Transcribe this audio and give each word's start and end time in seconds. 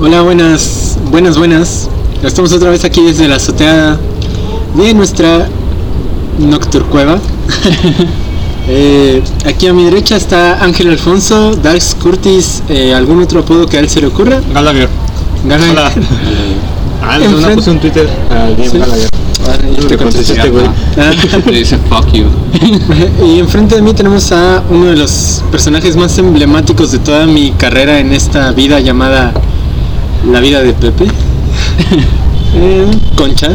Hola, 0.00 0.22
buenas, 0.22 0.96
buenas, 1.10 1.36
buenas. 1.36 1.88
Estamos 2.22 2.52
otra 2.52 2.70
vez 2.70 2.84
aquí 2.84 3.02
desde 3.02 3.26
la 3.26 3.34
azotea 3.34 3.98
de 4.76 4.94
nuestra 4.94 5.48
Nocturcueva. 6.38 7.18
eh, 8.68 9.20
aquí 9.44 9.66
a 9.66 9.72
mi 9.72 9.84
derecha 9.84 10.14
está 10.14 10.62
Ángel 10.62 10.90
Alfonso, 10.90 11.56
Dax 11.56 11.96
Curtis, 12.00 12.62
eh, 12.68 12.94
algún 12.94 13.20
otro 13.20 13.40
apodo 13.40 13.66
que 13.66 13.78
a 13.78 13.80
él 13.80 13.88
se 13.88 14.00
le 14.00 14.06
ocurra. 14.06 14.40
Gallagher. 14.54 14.88
Gana 15.44 15.64
Hola. 15.72 15.92
Ah, 17.00 17.16
no 17.18 17.54
puse 17.54 17.70
un 17.70 17.78
Twitter 17.78 18.08
a 18.30 18.48
Sí. 18.70 18.78
Gallagher. 18.78 19.08
te 19.88 19.96
contesté 19.96 20.32
este 20.34 20.48
güey. 20.50 20.66
Ah. 20.96 21.10
Le 21.46 21.52
dice 21.58 21.78
fuck 21.88 22.12
you. 22.12 22.26
y 23.26 23.38
enfrente 23.40 23.76
de 23.76 23.82
mí 23.82 23.94
tenemos 23.94 24.30
a 24.30 24.62
uno 24.70 24.86
de 24.86 24.96
los 24.96 25.42
personajes 25.50 25.96
más 25.96 26.18
emblemáticos 26.18 26.92
de 26.92 26.98
toda 26.98 27.26
mi 27.26 27.52
carrera 27.52 27.98
en 27.98 28.12
esta 28.12 28.52
vida 28.52 28.78
llamada 28.80 29.32
La 30.30 30.40
vida 30.40 30.62
de 30.62 30.72
Pepe. 30.72 31.06
Eh, 32.54 32.90
Concha. 33.14 33.50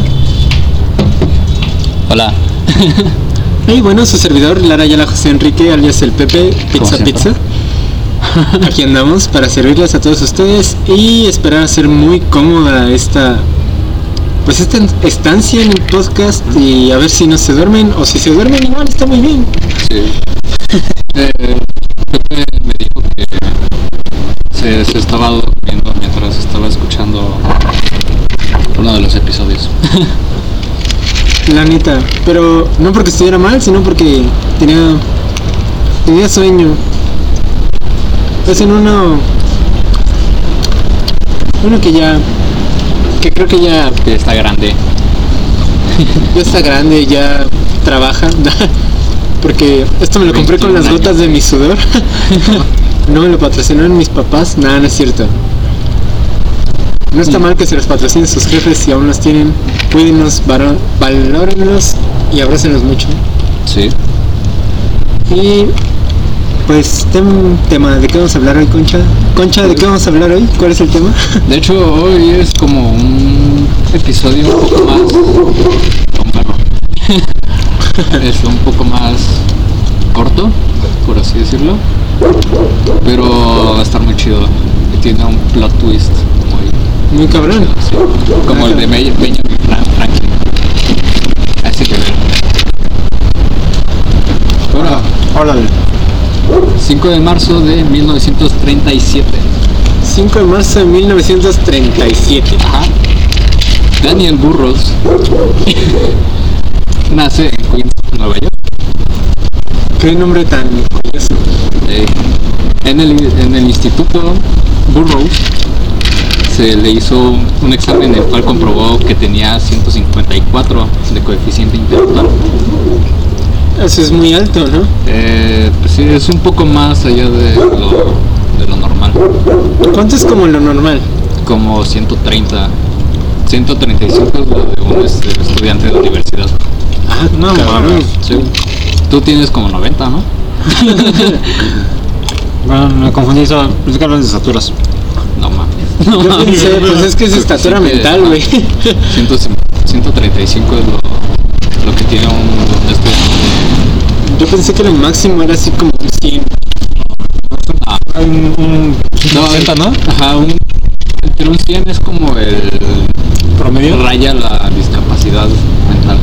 Hola. 2.10 2.32
Y 3.66 3.80
bueno, 3.80 4.06
su 4.06 4.16
servidor, 4.18 4.62
Lara 4.62 4.84
Yala 4.84 5.06
José 5.06 5.30
Enrique, 5.30 5.72
alias 5.72 6.00
el 6.02 6.12
Pepe, 6.12 6.50
Pizza. 6.72 6.98
Pizza. 6.98 7.34
Aquí 8.64 8.82
andamos 8.82 9.26
para 9.26 9.48
servirles 9.48 9.94
a 9.94 10.00
todos 10.00 10.22
ustedes 10.22 10.76
y 10.86 11.26
esperar 11.26 11.64
hacer 11.64 11.88
muy 11.88 12.20
cómoda 12.20 12.90
esta 12.90 13.38
pues 14.44 14.60
esta 14.60 14.78
estancia 15.02 15.62
en 15.62 15.70
el 15.70 15.80
podcast 15.82 16.44
y 16.56 16.92
a 16.92 16.98
ver 16.98 17.10
si 17.10 17.26
no 17.26 17.38
se 17.38 17.54
duermen 17.54 17.92
o 17.98 18.04
si 18.04 18.18
se 18.18 18.30
duermen 18.30 18.62
igual 18.62 18.86
está 18.86 19.06
muy 19.06 19.20
bien. 19.20 19.46
Sí. 19.90 20.02
Eh, 21.14 21.58
Pepe 22.10 22.44
me 22.64 22.74
dijo 22.78 23.02
que 23.16 23.24
se, 24.54 24.84
se 24.84 24.98
estaba 24.98 25.30
estaba 26.38 26.68
escuchando 26.68 27.36
uno 28.78 28.92
de 28.92 29.00
los 29.00 29.14
episodios. 29.14 29.68
La 31.54 31.64
neta, 31.64 31.98
pero 32.24 32.68
no 32.78 32.92
porque 32.92 33.10
estuviera 33.10 33.38
mal, 33.38 33.60
sino 33.60 33.82
porque 33.82 34.22
tenía 34.58 34.96
tenía 36.06 36.28
sueño. 36.28 36.68
Es 38.46 38.60
en 38.60 38.72
uno 38.72 39.18
uno 41.64 41.80
que 41.80 41.92
ya 41.92 42.18
que 43.20 43.30
creo 43.30 43.46
que 43.46 43.60
ya 43.60 43.90
Que 44.04 44.14
está 44.14 44.34
grande. 44.34 44.74
ya 46.34 46.42
está 46.42 46.60
grande, 46.60 47.06
ya 47.06 47.46
trabaja. 47.84 48.28
Porque 49.42 49.84
esto 50.00 50.18
me 50.18 50.24
lo 50.24 50.32
compré 50.32 50.58
con 50.58 50.72
las 50.72 50.84
21 50.84 50.98
gotas 50.98 51.18
de 51.18 51.28
mi 51.28 51.40
sudor. 51.42 51.76
no 53.12 53.20
me 53.20 53.28
lo 53.28 53.38
patrocinaron 53.38 53.96
mis 53.96 54.08
papás. 54.08 54.56
Nada, 54.56 54.80
no 54.80 54.86
es 54.86 54.92
cierto. 54.94 55.26
No 57.14 57.22
está 57.22 57.38
mal 57.38 57.54
que 57.56 57.66
se 57.66 57.76
los 57.76 57.86
patrocinen 57.86 58.26
sus 58.26 58.46
jefes 58.46 58.78
si 58.78 58.92
aún 58.92 59.06
los 59.06 59.20
tienen. 59.20 59.52
Cuídenos, 59.92 60.42
varo- 60.46 60.76
valórenlos 60.98 61.94
y 62.32 62.40
abrácenlos 62.40 62.82
mucho. 62.82 63.06
Sí. 63.66 63.88
Y 65.34 65.66
pues 66.66 67.06
tem- 67.12 67.56
tema, 67.68 67.96
¿de 67.98 68.06
qué 68.08 68.18
vamos 68.18 68.34
a 68.34 68.38
hablar 68.38 68.56
hoy, 68.56 68.66
Concha? 68.66 68.98
Concha, 69.36 69.66
¿de 69.66 69.74
qué 69.74 69.86
vamos 69.86 70.06
a 70.06 70.10
hablar 70.10 70.30
hoy? 70.32 70.48
¿Cuál 70.58 70.72
es 70.72 70.80
el 70.80 70.88
tema? 70.88 71.12
De 71.48 71.56
hecho, 71.56 71.94
hoy 71.94 72.30
es 72.30 72.52
como 72.54 72.92
un 72.92 73.66
episodio 73.92 74.48
un 74.48 74.68
poco 74.68 74.84
más. 74.84 75.00
Es 78.24 78.42
un 78.44 78.56
poco 78.58 78.84
más 78.84 79.12
corto, 80.12 80.48
por 81.06 81.18
así 81.18 81.38
decirlo. 81.38 81.74
Pero 83.04 83.72
va 83.74 83.80
a 83.80 83.82
estar 83.82 84.00
muy 84.00 84.16
chido. 84.16 84.40
Y 84.94 84.96
tiene 85.00 85.24
un 85.24 85.36
plot 85.52 85.72
twist 85.78 86.10
muy 87.14 87.26
cabrón. 87.26 87.66
Sí, 87.80 87.96
como 88.46 88.66
el 88.66 88.76
de 88.76 88.86
Be- 88.86 89.12
Benjamin 89.18 89.58
Fran- 89.68 89.84
Franklin. 89.96 90.30
Así 91.64 91.84
que 91.84 91.92
ver. 91.94 92.02
Ahora, 94.74 95.00
Órale. 95.40 95.62
5 96.78 97.08
de 97.08 97.20
marzo 97.20 97.60
de 97.60 97.82
1937. 97.84 99.26
5 100.14 100.38
de 100.40 100.44
marzo 100.44 100.78
de 100.80 100.84
1937. 100.86 102.56
Ajá. 102.60 102.82
Daniel 104.02 104.36
Burroughs 104.36 104.92
nace 107.14 107.46
en 107.46 107.64
Queens, 107.70 107.92
Nueva 108.18 108.34
York. 108.34 108.52
Qué 110.00 110.12
nombre 110.12 110.44
tan 110.44 110.68
curioso. 110.92 111.34
Eh, 111.88 112.04
en, 112.84 113.00
el, 113.00 113.12
en 113.40 113.54
el 113.54 113.64
instituto 113.64 114.34
Burroughs 114.92 115.30
se 116.56 116.76
le 116.76 116.90
hizo 116.90 117.18
un 117.62 117.72
examen 117.72 118.12
en 118.12 118.18
el 118.20 118.24
cual 118.24 118.44
comprobó 118.44 118.98
que 118.98 119.14
tenía 119.14 119.58
154 119.58 120.86
de 121.12 121.20
coeficiente 121.20 121.76
intelectual. 121.76 122.26
Eso 123.84 124.02
es 124.02 124.12
muy 124.12 124.32
alto, 124.34 124.60
¿no? 124.60 124.82
Eh, 125.06 125.70
pues 125.80 125.92
sí, 125.92 126.02
es 126.02 126.28
un 126.28 126.38
poco 126.38 126.64
más 126.64 127.04
allá 127.04 127.28
de 127.28 127.56
lo, 127.56 128.14
de 128.58 128.66
lo 128.68 128.76
normal, 128.76 129.12
¿Cuánto 129.92 130.14
es 130.14 130.24
como 130.24 130.46
lo 130.46 130.60
normal? 130.60 131.00
como 131.44 131.84
130, 131.84 132.68
135 133.46 134.26
es 134.32 134.48
lo 134.48 134.64
de 134.64 134.80
un 134.98 135.04
este, 135.04 135.28
estudiante 135.28 135.86
de 135.86 135.92
la 135.92 135.98
universidad. 135.98 136.46
Ah, 137.08 137.26
No 137.38 137.48
mames. 137.52 138.06
Sí. 138.22 138.38
Tú 139.10 139.20
tienes 139.20 139.50
como 139.50 139.68
90, 139.68 140.08
¿no? 140.08 140.18
Bueno, 142.66 142.88
me 142.88 143.12
confundí 143.12 143.42
eso. 143.42 143.60
Pensé 143.84 143.98
que 143.98 144.04
hablan 144.04 144.20
de 144.20 144.26
estaturas. 144.26 144.72
No 146.06 146.20
mames. 146.20 146.62
Yo 146.62 146.70
pensé, 146.70 146.80
pues 146.80 147.02
es 147.02 147.16
que 147.16 147.24
es 147.24 147.36
estatura 147.36 147.80
mental, 147.80 148.24
güey. 148.26 148.40
100 148.42 149.28
135 149.86 150.74
es 150.76 150.86
lo, 150.86 151.90
lo 151.90 151.96
que 151.96 152.04
tiene 152.04 152.26
un, 152.26 152.90
estudiante. 152.90 154.38
Yo 154.40 154.46
pensé 154.46 154.72
que 154.74 154.82
lo 154.84 154.92
máximo 154.92 155.42
era 155.42 155.54
así 155.54 155.70
como 155.70 155.90
un 156.00 156.08
100. 156.08 156.42
Ah, 157.86 157.98
Un, 158.20 158.54
un 158.58 158.96
no, 159.34 159.46
60, 159.46 159.74
¿no? 159.76 159.92
Ajá, 160.08 160.36
un, 160.36 160.54
entre 161.22 161.48
un 161.48 161.58
100 161.58 161.88
es 161.88 162.00
como 162.00 162.36
el 162.38 162.70
Promedio. 163.58 164.02
raya 164.02 164.34
la 164.34 164.70
discapacidad 164.76 165.46
mental. 165.88 166.18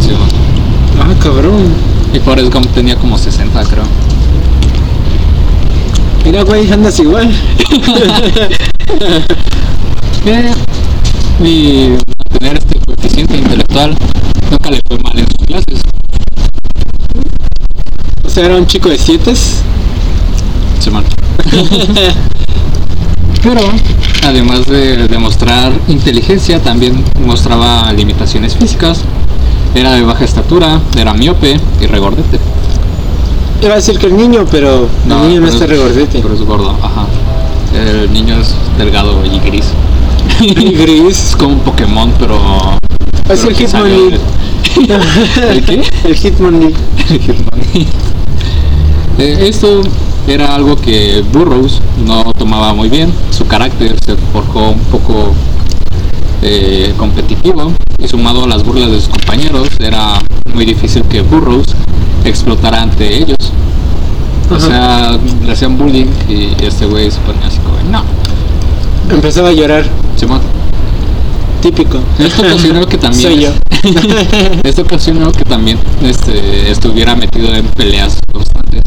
Sí, 0.00 0.10
¿no? 0.10 1.02
Ah, 1.02 1.14
cabrón. 1.22 1.72
y 2.12 2.18
Forrest 2.20 2.52
Gump 2.52 2.66
tenía 2.74 2.96
como 2.96 3.16
60, 3.18 3.64
creo. 3.64 3.84
Mira, 6.26 6.42
güey, 6.42 6.70
andas 6.72 6.98
igual. 6.98 7.30
Y 11.38 11.90
tener 12.38 12.56
este 12.56 12.80
coeficiente 12.80 13.36
intelectual 13.36 13.96
nunca 14.50 14.70
le 14.70 14.80
fue 14.88 14.98
mal 14.98 15.16
en 15.16 15.26
sus 15.28 15.46
clases. 15.46 15.82
O 18.24 18.28
sea, 18.28 18.46
era 18.46 18.56
un 18.56 18.66
chico 18.66 18.88
de 18.88 18.98
7 18.98 19.32
Simón. 20.80 21.04
Pero 23.42 23.60
además 24.24 24.66
de 24.66 25.06
demostrar 25.06 25.72
inteligencia, 25.86 26.60
también 26.60 27.04
mostraba 27.24 27.92
limitaciones 27.92 28.56
físicas. 28.56 29.02
Era 29.76 29.92
de 29.92 30.02
baja 30.02 30.24
estatura, 30.24 30.80
era 30.98 31.14
miope 31.14 31.60
y 31.80 31.86
regordete. 31.86 32.40
Iba 33.62 33.72
a 33.72 33.76
decir 33.76 33.98
que 33.98 34.06
el 34.06 34.16
niño, 34.16 34.44
pero 34.50 34.88
el 35.08 35.28
niño 35.28 35.40
no 35.40 35.48
está 35.48 35.64
es- 35.64 35.70
regordete. 35.70 36.20
Pero 36.20 36.34
es 36.34 36.40
gordo, 36.42 36.70
ajá. 36.82 37.06
El 37.74 38.12
niño 38.12 38.38
es 38.40 38.54
delgado 38.78 39.22
y 39.24 39.38
gris. 39.40 39.66
Y 40.40 40.54
gris. 40.54 41.30
Es 41.30 41.36
como 41.36 41.54
un 41.54 41.60
Pokémon, 41.60 42.12
pero. 42.18 42.36
Es 43.28 43.40
pero 43.72 43.86
el 43.86 44.10
de- 44.10 44.20
¿El 45.50 45.64
qué? 45.64 45.82
El 46.04 46.14
Hitmonlee. 46.14 46.74
Eh, 49.18 49.46
esto 49.48 49.80
era 50.28 50.54
algo 50.54 50.76
que 50.76 51.24
Burroughs 51.32 51.80
no 52.04 52.24
tomaba 52.38 52.74
muy 52.74 52.88
bien. 52.88 53.12
Su 53.30 53.46
carácter 53.46 53.96
se 54.04 54.16
forjó 54.32 54.70
un 54.70 54.80
poco 54.80 55.32
eh, 56.42 56.92
competitivo 56.98 57.72
y 57.98 58.06
sumado 58.08 58.44
a 58.44 58.46
las 58.46 58.62
burlas 58.64 58.90
de 58.90 59.00
sus 59.00 59.08
compañeros 59.08 59.68
era 59.80 60.20
muy 60.52 60.66
difícil 60.66 61.02
que 61.04 61.22
Burroughs 61.22 61.74
explotara 62.28 62.82
ante 62.82 63.16
ellos. 63.16 63.36
O 64.50 64.60
sea, 64.60 65.18
le 65.44 65.52
hacían 65.52 65.76
bullying 65.76 66.06
y 66.28 66.50
este 66.64 66.86
güey 66.86 67.10
se 67.10 67.18
ponía 67.20 67.46
así 67.46 67.58
como, 67.58 67.76
no, 67.90 68.02
Empezaba 69.12 69.48
a 69.50 69.52
llorar. 69.52 69.84
Simón. 70.16 70.40
Típico. 71.62 71.98
Esto 72.18 72.42
ocasionó 72.42 72.86
que 72.86 72.98
también 72.98 73.22
Soy 73.22 73.40
yo. 73.40 73.50
esto 74.64 74.82
ocasionó 74.82 75.32
que 75.32 75.44
también 75.44 75.78
este, 76.02 76.70
estuviera 76.70 77.14
metido 77.14 77.54
en 77.54 77.66
peleas 77.68 78.18
constantes. 78.32 78.82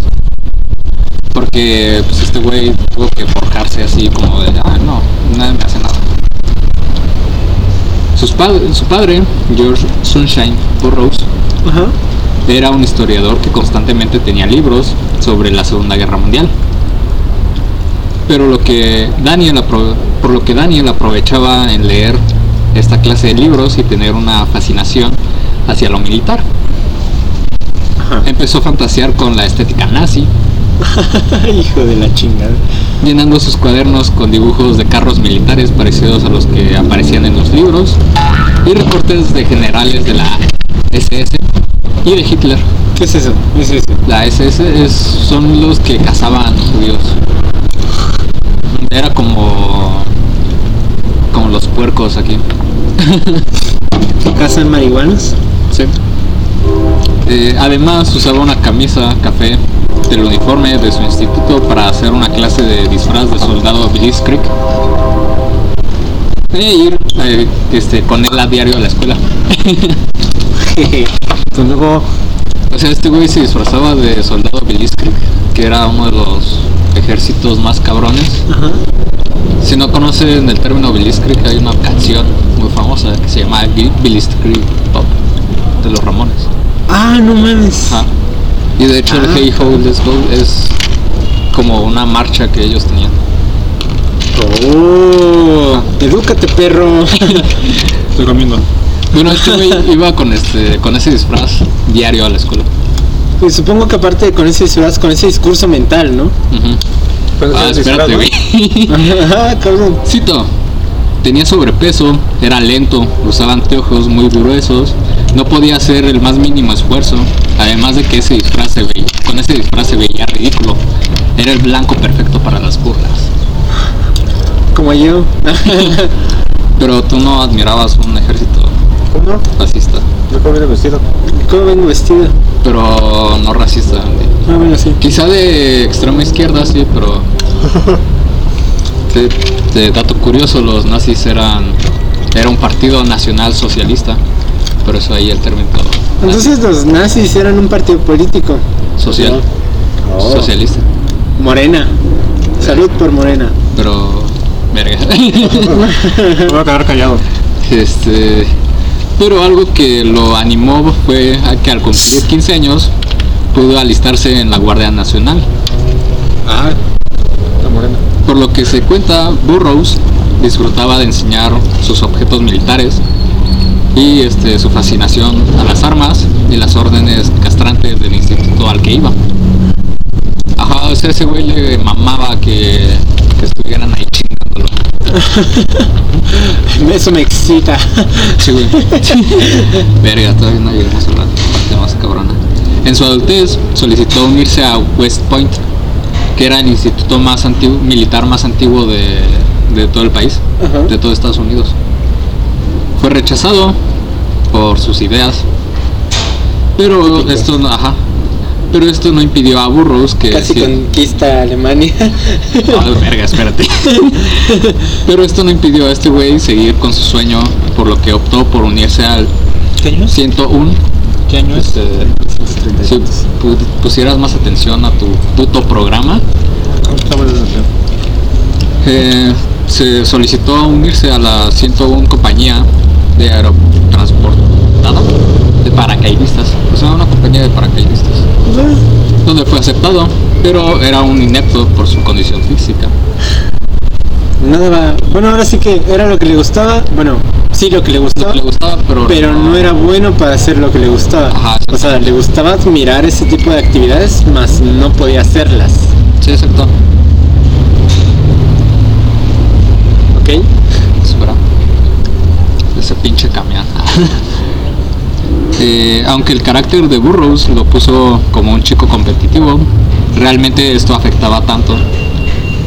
Porque 1.34 2.04
pues 2.08 2.22
este 2.22 2.40
güey 2.40 2.72
tuvo 2.94 3.08
que 3.10 3.26
forjarse 3.26 3.84
así 3.84 4.10
como 4.10 4.42
de 4.42 4.50
ah 4.64 4.78
no, 4.86 5.02
nadie 5.38 5.54
me 5.58 5.64
hace 5.64 5.80
nada. 5.80 5.96
Sus 8.20 8.32
pad- 8.32 8.74
su 8.74 8.84
padre, 8.86 9.22
George 9.56 9.86
Sunshine 10.04 10.56
Burroughs, 10.82 11.20
Ajá. 11.68 11.86
Era 12.48 12.72
un 12.72 12.84
historiador 12.84 13.38
que 13.38 13.52
constantemente 13.52 14.20
tenía 14.20 14.46
libros 14.46 14.94
sobre 15.20 15.52
la 15.52 15.64
Segunda 15.64 15.96
Guerra 15.96 16.18
Mundial. 16.18 16.48
Pero 18.28 18.48
lo 18.48 18.60
que 18.60 19.10
Daniel 19.24 19.64
por 19.64 20.32
lo 20.32 20.44
que 20.44 20.54
Daniel 20.54 20.88
aprovechaba 20.88 21.72
en 21.74 21.88
leer 21.88 22.16
esta 22.76 23.02
clase 23.02 23.28
de 23.28 23.34
libros 23.34 23.78
y 23.78 23.84
tener 23.84 24.14
una 24.14 24.46
fascinación 24.46 25.12
hacia 25.68 25.90
lo 25.90 26.00
militar. 26.00 26.42
Ajá. 28.00 28.22
Empezó 28.26 28.60
a 28.60 28.62
fantasear 28.62 29.14
con 29.14 29.36
la 29.36 29.46
estética 29.46 29.86
nazi, 29.88 30.26
Hijo 31.60 31.86
de 31.86 31.96
la 31.96 32.14
chingada. 32.14 32.52
llenando 33.04 33.40
sus 33.40 33.58
cuadernos 33.58 34.12
con 34.12 34.32
dibujos 34.32 34.78
de 34.78 34.86
carros 34.86 35.20
militares 35.20 35.72
parecidos 35.72 36.24
a 36.24 36.30
los 36.30 36.46
que 36.46 36.78
aparecían 36.78 37.26
en 37.26 37.36
los 37.36 37.50
libros 37.50 37.96
y 38.66 38.74
reportes 38.74 39.34
de 39.34 39.46
generales 39.46 40.06
de 40.06 40.14
la 40.14 40.40
SS 40.92 41.49
y 42.06 42.12
de 42.12 42.22
Hitler. 42.22 42.57
¿Qué 42.96 43.04
es 43.06 43.16
eso? 43.16 43.31
¿Qué 43.56 43.62
es 43.62 43.72
eso? 43.72 43.86
La 44.07 44.25
SS 44.25 44.84
es, 44.84 44.92
son 44.92 45.62
los 45.62 45.80
que 45.80 45.98
cazaban 45.98 46.56
judíos. 46.57 47.00
Era 48.90 49.13
como 49.13 50.04
como 51.34 51.50
los 51.50 51.68
puercos 51.68 52.18
aquí. 52.18 52.38
¿Cazan 54.38 54.69
marihuanos? 54.69 55.36
Sí. 55.72 55.84
Eh, 57.28 57.56
además 57.60 58.13
usaba 58.16 58.40
una 58.40 58.56
camisa 58.56 59.16
café 59.22 59.57
del 60.10 60.24
uniforme 60.24 60.78
de 60.78 60.92
su 60.92 61.02
instituto 61.04 61.62
para 61.68 61.90
hacer 61.90 62.12
una 62.12 62.30
clase 62.30 62.63
de 62.63 62.88
disfraz 62.88 63.31
de 63.31 63.38
soldado 63.40 63.88
Blitzkrieg 63.90 64.40
e 66.54 66.74
ir 66.74 66.98
eh, 67.22 67.48
este, 67.74 68.02
con 68.02 68.25
él 68.25 68.40
a 68.40 68.48
diario 68.48 68.75
a 68.75 68.80
la 68.80 68.88
escuela. 68.88 69.16
Entonces 71.51 71.78
luego, 71.78 72.04
O 72.74 72.78
sea, 72.80 72.90
este 72.92 73.10
güey 73.10 73.28
se 73.28 73.42
disfrazaba 73.42 73.96
de 73.96 74.22
soldado 74.24 74.60
Blitzkrieg, 74.66 75.13
que 75.54 75.66
era 75.66 75.88
uno 75.88 76.06
de 76.06 76.12
los 76.12 76.60
ejércitos 76.96 77.60
más 77.60 77.80
cabrones. 77.80 78.44
Ajá. 78.51 78.72
Si 79.63 79.75
no 79.75 79.92
conocen 79.92 80.48
el 80.50 80.60
término 80.60 80.92
Blitzkrieg, 80.94 81.46
hay 81.46 81.57
una 81.57 81.74
canción 81.81 82.25
muy 82.60 82.69
famosa 82.69 83.12
que 83.13 83.28
se 83.28 83.40
llama 83.42 83.63
Bi- 83.75 83.92
Blitzkrieg 84.01 84.62
Pop 84.94 85.04
de 85.84 85.90
los 85.90 86.00
Ramones. 86.04 86.36
Ah, 86.88 87.19
no 87.22 87.34
mames. 87.36 87.92
Ajá. 87.92 88.06
Y 88.80 88.86
de 88.86 89.00
hecho 89.00 89.16
el 89.16 89.25
Ah. 89.25 89.34
Hey 89.36 89.54
Ho 89.60 89.78
Let's 89.78 90.00
Go 90.06 90.13
es 90.31 90.68
como 91.56 91.81
una 91.81 92.06
marcha 92.06 92.48
que 92.52 92.63
ellos 92.63 92.86
tenían. 92.86 93.10
Oh, 94.68 95.81
edúcate, 96.00 96.48
perro. 96.48 97.04
estoy 98.12 98.25
comiendo. 98.25 98.57
Bueno, 99.14 99.32
este 99.32 99.52
güey 99.52 99.70
iba 99.92 100.14
con 100.16 100.34
este 100.34 100.78
con 100.78 100.96
ese 100.96 101.12
disfraz 101.12 101.52
diario 101.94 102.26
a 102.26 102.30
la 102.30 102.38
escuela. 102.38 102.64
Y 103.46 103.50
supongo 103.50 103.88
que 103.88 103.96
aparte 103.96 104.32
con 104.34 104.48
ese 104.48 104.66
disfraz, 104.66 105.00
con 105.00 105.12
ese 105.12 105.28
discurso 105.28 105.68
mental, 105.68 106.16
¿no? 106.16 106.30
Pero 107.40 107.58
Ah, 107.58 107.70
es 107.70 107.78
espérate, 107.78 108.16
güey. 108.16 108.30
Ajá, 109.24 109.58
cabrón. 109.64 109.98
Cito. 110.06 110.46
Tenía 111.24 111.46
sobrepeso, 111.46 112.18
era 112.42 112.62
lento, 112.62 113.06
usaba 113.28 113.52
anteojos 113.52 114.08
muy 114.08 114.30
gruesos, 114.30 114.94
no 115.36 115.44
podía 115.44 115.76
hacer 115.76 116.06
el 116.06 116.22
más 116.22 116.38
mínimo 116.38 116.72
esfuerzo, 116.72 117.18
además 117.60 117.98
de 117.98 118.04
que 118.04 118.20
ese 118.20 118.36
disfraz 118.36 118.72
se 118.72 118.84
veía, 118.84 119.06
con 119.26 119.38
ese 119.38 119.54
disfraz 119.54 119.88
se 119.88 119.98
veía 119.98 120.26
ridículo. 120.28 120.78
Era 121.38 121.52
el 121.52 121.60
blanco 121.60 121.94
perfecto 121.96 122.40
para 122.40 122.60
las 122.60 122.82
burlas. 122.82 123.28
Como 124.74 124.94
yo. 124.94 125.26
Pero 126.80 127.04
tú 127.04 127.20
no 127.20 127.42
admirabas 127.42 127.98
un 127.98 128.18
ejército 128.18 128.62
¿Cómo? 129.14 129.40
fascista, 129.58 130.00
Yo 130.32 130.40
cómo 130.40 130.52
viene 130.54 130.68
vestido. 130.68 131.00
¿Cómo 131.50 131.66
vengo 131.66 131.88
vestido? 131.88 132.28
pero 132.64 133.38
no 133.44 133.54
racista. 133.54 133.98
Andy. 133.98 134.26
Ah, 134.52 134.58
bueno, 134.58 134.78
sí. 134.78 134.94
Quizá 135.00 135.26
de 135.26 135.84
extrema 135.86 136.22
izquierda, 136.24 136.66
sí, 136.66 136.86
pero... 136.94 137.22
De, 139.14 139.28
de 139.74 139.92
dato 139.92 140.14
curioso, 140.16 140.62
los 140.62 140.86
nazis 140.86 141.26
eran... 141.26 141.64
Era 142.36 142.48
un 142.48 142.58
partido 142.58 143.04
nacional 143.04 143.56
socialista, 143.56 144.16
por 144.86 144.96
eso 144.96 145.16
ahí 145.16 145.32
el 145.32 145.40
término 145.40 145.68
Entonces 146.22 146.60
los 146.60 146.86
nazis 146.86 147.36
eran 147.36 147.58
un 147.58 147.68
partido 147.68 147.98
político. 148.00 148.58
social, 148.98 149.42
Oh. 150.16 150.32
socialista. 150.32 150.80
Morena. 151.42 151.88
Salud 152.64 152.90
por 153.00 153.12
Morena. 153.12 153.50
Pero... 153.76 154.24
Verga. 154.76 154.98
Me 155.18 156.46
voy 156.48 156.60
a 156.60 156.64
quedar 156.64 156.86
callado. 156.86 157.18
Este, 157.72 158.46
pero 159.19 159.44
algo 159.44 159.71
que 159.74 160.06
lo 160.06 160.36
animó 160.38 160.94
fue 161.06 161.38
a 161.45 161.57
que 161.57 161.69
al 161.69 161.81
cumplir 161.81 162.24
15 162.24 162.54
años 162.54 162.89
pudo 163.54 163.77
alistarse 163.77 164.39
en 164.39 164.50
la 164.50 164.57
Guardia 164.57 164.92
Nacional. 164.92 165.44
Ah, 166.48 166.71
La 167.62 167.69
morena. 167.69 167.98
Por 168.25 168.38
lo 168.38 168.51
que 168.54 168.63
se 168.63 168.81
cuenta, 168.81 169.30
Burroughs 169.45 169.98
disfrutaba 170.42 170.98
de 170.98 171.04
enseñar 171.04 171.51
sus 171.86 172.01
objetos 172.01 172.42
militares 172.42 173.01
y 173.95 174.21
este, 174.21 174.57
su 174.57 174.69
fascinación 174.69 175.44
a 175.60 175.66
las 175.66 175.83
armas 175.83 176.25
y 176.50 176.56
las 176.56 176.77
órdenes 176.77 177.30
castrantes 177.44 178.00
del 178.00 178.13
instituto 178.13 178.69
al 178.69 178.81
que 178.81 178.94
iba. 178.94 179.12
Ajá, 180.57 180.88
o 180.88 180.95
sea, 180.95 181.10
ese 181.10 181.25
güey 181.25 181.45
le 181.45 181.77
mamaba 181.77 182.39
que, 182.39 182.88
que 183.38 183.45
estuvieran. 183.45 183.99
eso 186.94 187.12
me 187.12 187.22
excita. 187.22 187.78
Sí, 188.38 188.52
güey. 188.52 188.66
Verga, 190.04 190.34
todavía 190.36 190.60
no 190.60 190.72
llegamos 190.72 191.06
a 191.08 191.10
la 191.10 191.16
parte 191.18 191.76
más 191.80 191.94
cabrona. 191.96 192.32
En 192.86 192.96
su 192.96 193.04
adultez 193.04 193.58
solicitó 193.74 194.26
unirse 194.26 194.64
a 194.64 194.78
West 194.98 195.22
Point, 195.24 195.52
que 196.38 196.46
era 196.46 196.60
el 196.60 196.68
instituto 196.68 197.20
más 197.20 197.46
antiguo, 197.46 197.78
militar 197.80 198.26
más 198.26 198.46
antiguo 198.46 198.86
de, 198.86 199.20
de 199.76 199.88
todo 199.88 200.04
el 200.04 200.12
país, 200.12 200.40
Ajá. 200.64 200.80
de 200.84 200.98
todo 200.98 201.12
Estados 201.12 201.38
Unidos. 201.38 201.70
Fue 203.02 203.10
rechazado 203.10 203.74
por 204.52 204.80
sus 204.80 205.02
ideas, 205.02 205.44
pero 206.78 207.30
esto 207.30 207.58
no, 207.60 207.68
ajá, 207.70 207.94
pero 208.71 208.86
esto 208.86 209.12
no 209.12 209.21
impidió 209.21 209.60
a 209.60 209.68
Burroughs 209.68 210.16
que 210.16 210.30
Casi 210.31 210.54
sí- 210.54 210.60
conquista 210.62 211.42
Alemania. 211.42 211.94
Ah, 212.00 212.86
verga, 213.01 213.25
espérate. 213.25 213.68
Pero 215.07 215.24
esto 215.24 215.44
no 215.44 215.51
impidió 215.51 215.88
a 215.88 215.92
este 215.92 216.10
güey 216.10 216.39
seguir 216.39 216.75
con 216.75 216.94
su 216.94 217.01
sueño, 217.04 217.39
por 217.75 217.88
lo 217.88 218.00
que 218.01 218.13
optó 218.13 218.45
por 218.45 218.63
unirse 218.63 219.04
al 219.06 219.27
¿Qué 219.81 219.89
año 219.89 220.07
101. 220.07 220.71
¿Qué 221.30 221.38
año 221.38 221.56
es? 221.56 221.68
Este, 221.68 221.89
si 222.83 222.95
pu- 222.95 223.57
pusieras 223.81 224.18
más 224.18 224.33
atención 224.33 224.83
a 224.86 224.92
tu 224.92 225.07
puto 225.36 225.63
programa, 225.63 226.19
eh, 228.86 229.33
se 229.68 230.06
solicitó 230.06 230.68
unirse 230.68 231.11
a 231.11 231.19
la 231.19 231.52
101 231.52 232.07
compañía 232.07 232.64
de 233.18 233.30
aerotransportado 233.31 235.02
de 235.69 235.76
paracaidistas. 235.76 236.54
O 236.73 236.78
sea, 236.78 236.92
una 236.92 237.06
compañía 237.06 237.44
de 237.44 237.49
paracaidistas. 237.49 238.23
Donde 239.26 239.45
fue 239.45 239.59
aceptado, 239.59 240.07
pero 240.42 240.81
era 240.81 241.02
un 241.02 241.21
inepto 241.21 241.68
por 241.69 241.88
su 241.88 242.02
condición 242.04 242.42
física. 242.44 242.88
Nada 244.45 244.69
va. 244.69 244.95
Bueno, 245.11 245.30
ahora 245.30 245.45
sí 245.45 245.57
que 245.57 245.81
era 245.90 246.07
lo 246.07 246.18
que 246.18 246.26
le 246.26 246.35
gustaba. 246.35 246.83
Bueno, 246.95 247.18
sí, 247.52 247.69
lo 247.69 247.83
que 247.83 247.92
le 247.92 247.99
gustaba. 247.99 248.31
que 248.31 248.38
le 248.38 248.44
gustaba, 248.44 248.78
pero, 248.88 249.07
Pero 249.07 249.33
no 249.33 249.56
era 249.56 249.73
bueno 249.73 250.14
para 250.14 250.35
hacer 250.35 250.57
lo 250.57 250.71
que 250.71 250.80
le 250.80 250.88
gustaba. 250.88 251.28
Ajá, 251.28 251.59
o 251.71 251.78
sea, 251.78 251.99
le 251.99 252.11
gustaba 252.11 252.54
admirar 252.54 253.06
ese 253.06 253.26
tipo 253.26 253.52
de 253.52 253.59
actividades, 253.59 254.23
mas 254.33 254.61
no 254.61 254.92
podía 254.94 255.21
hacerlas. 255.21 255.73
Sí, 256.21 256.31
exacto. 256.31 256.64
¿Ok? 260.21 260.30
Espera. 261.04 261.33
Ese 262.80 262.95
pinche 262.95 263.28
camión. 263.30 263.66
Eh, 265.59 266.04
aunque 266.07 266.31
el 266.33 266.42
carácter 266.42 266.87
de 266.87 266.97
Burroughs 266.97 267.49
lo 267.49 267.66
puso 267.66 268.21
como 268.31 268.54
un 268.54 268.63
chico 268.63 268.87
competitivo, 268.87 269.59
realmente 270.16 270.73
esto 270.73 270.94
afectaba 270.95 271.42
tanto. 271.42 271.75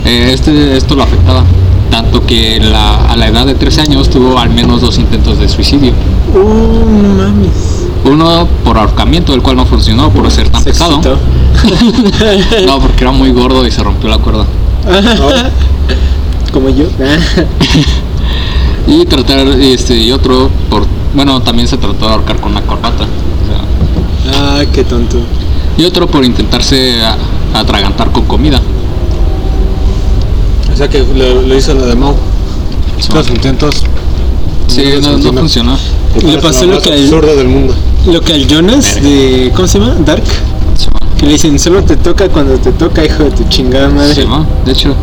eh, 0.05 0.31
este, 0.35 0.77
esto 0.77 0.95
lo 0.97 1.05
afectaba 1.05 1.45
tanto 1.91 2.27
que 2.27 2.59
la- 2.61 3.07
a 3.07 3.17
la 3.17 3.29
edad 3.29 3.47
de 3.47 3.55
13 3.55 3.83
años 3.83 4.11
tuvo 4.11 4.39
al 4.39 4.51
menos 4.51 4.81
dos 4.81 4.99
intentos 4.99 5.39
de 5.39 5.49
suicidio. 5.49 5.93
Uh, 6.35 7.17
mames. 7.17 7.87
Uno 8.05 8.49
por 8.65 8.79
ahorcamiento, 8.79 9.33
el 9.33 9.43
cual 9.43 9.57
no 9.57 9.65
funcionó 9.67 10.11
por 10.11 10.29
ser 10.31 10.49
tan 10.51 10.63
Se 10.65 10.71
pesado. 10.71 11.01
No, 12.67 12.79
porque 12.81 13.05
era 13.05 13.13
muy 13.13 13.31
gordo 13.31 13.65
y 13.67 13.71
se 13.71 13.83
rompió 13.83 14.09
la 14.11 14.19
cuerda. 14.19 14.45
Como 16.53 16.69
yo. 16.69 16.85
Y 18.87 19.05
tratar, 19.07 19.47
este, 19.61 19.97
y 19.97 20.13
otro 20.13 20.51
por, 20.69 20.85
bueno, 21.15 21.41
también 21.43 21.69
se 21.69 21.77
trató 21.77 22.07
de 22.07 22.13
ahorcar 22.13 22.41
con 22.41 22.53
una 22.53 22.63
corbata. 22.63 23.05
o 23.05 24.31
sea, 24.31 24.35
ah, 24.61 24.65
qué 24.73 24.85
tonto. 24.85 25.19
y 25.79 25.85
otro 25.85 26.07
por 26.07 26.25
intentarse 26.25 27.03
a- 27.03 27.17
atragantar 27.59 28.11
con 28.13 28.25
comida. 28.27 28.61
O 30.73 30.77
sea 30.77 30.89
que 30.89 30.99
lo, 31.01 31.43
lo 31.43 31.57
hizo 31.57 31.75
la 31.75 31.87
de 31.87 31.95
Mau. 31.95 32.15
Los 33.15 33.31
intentos. 33.31 33.83
Sí, 34.69 34.85
no, 35.03 35.19
no 35.19 35.33
funcionó. 35.35 35.77
Le 36.23 36.39
pasó 36.39 36.67
lo 36.67 36.75
lo 36.75 36.81
que 36.83 36.93
al- 36.93 37.37
del 37.37 37.49
mundo. 37.49 37.75
Lo 38.07 38.21
que 38.21 38.33
al 38.35 38.47
Jonas 38.47 38.97
de. 39.03 39.53
¿Cómo 39.55 39.69
se 39.69 39.79
llama? 39.79 39.97
Dark. 40.05 40.23
Que 41.19 41.27
le 41.27 41.33
dicen, 41.33 41.59
solo 41.59 41.83
te 41.85 41.97
toca 41.97 42.29
cuando 42.29 42.55
te 42.55 42.73
toca, 42.73 43.05
hijo 43.05 43.23
de 43.25 43.31
tu 43.31 43.45
chingada 43.45 43.89
madre. 43.91 44.15
Sí, 44.15 44.25
¿no? 44.27 44.47
De 44.65 44.73
hecho, 44.73 44.95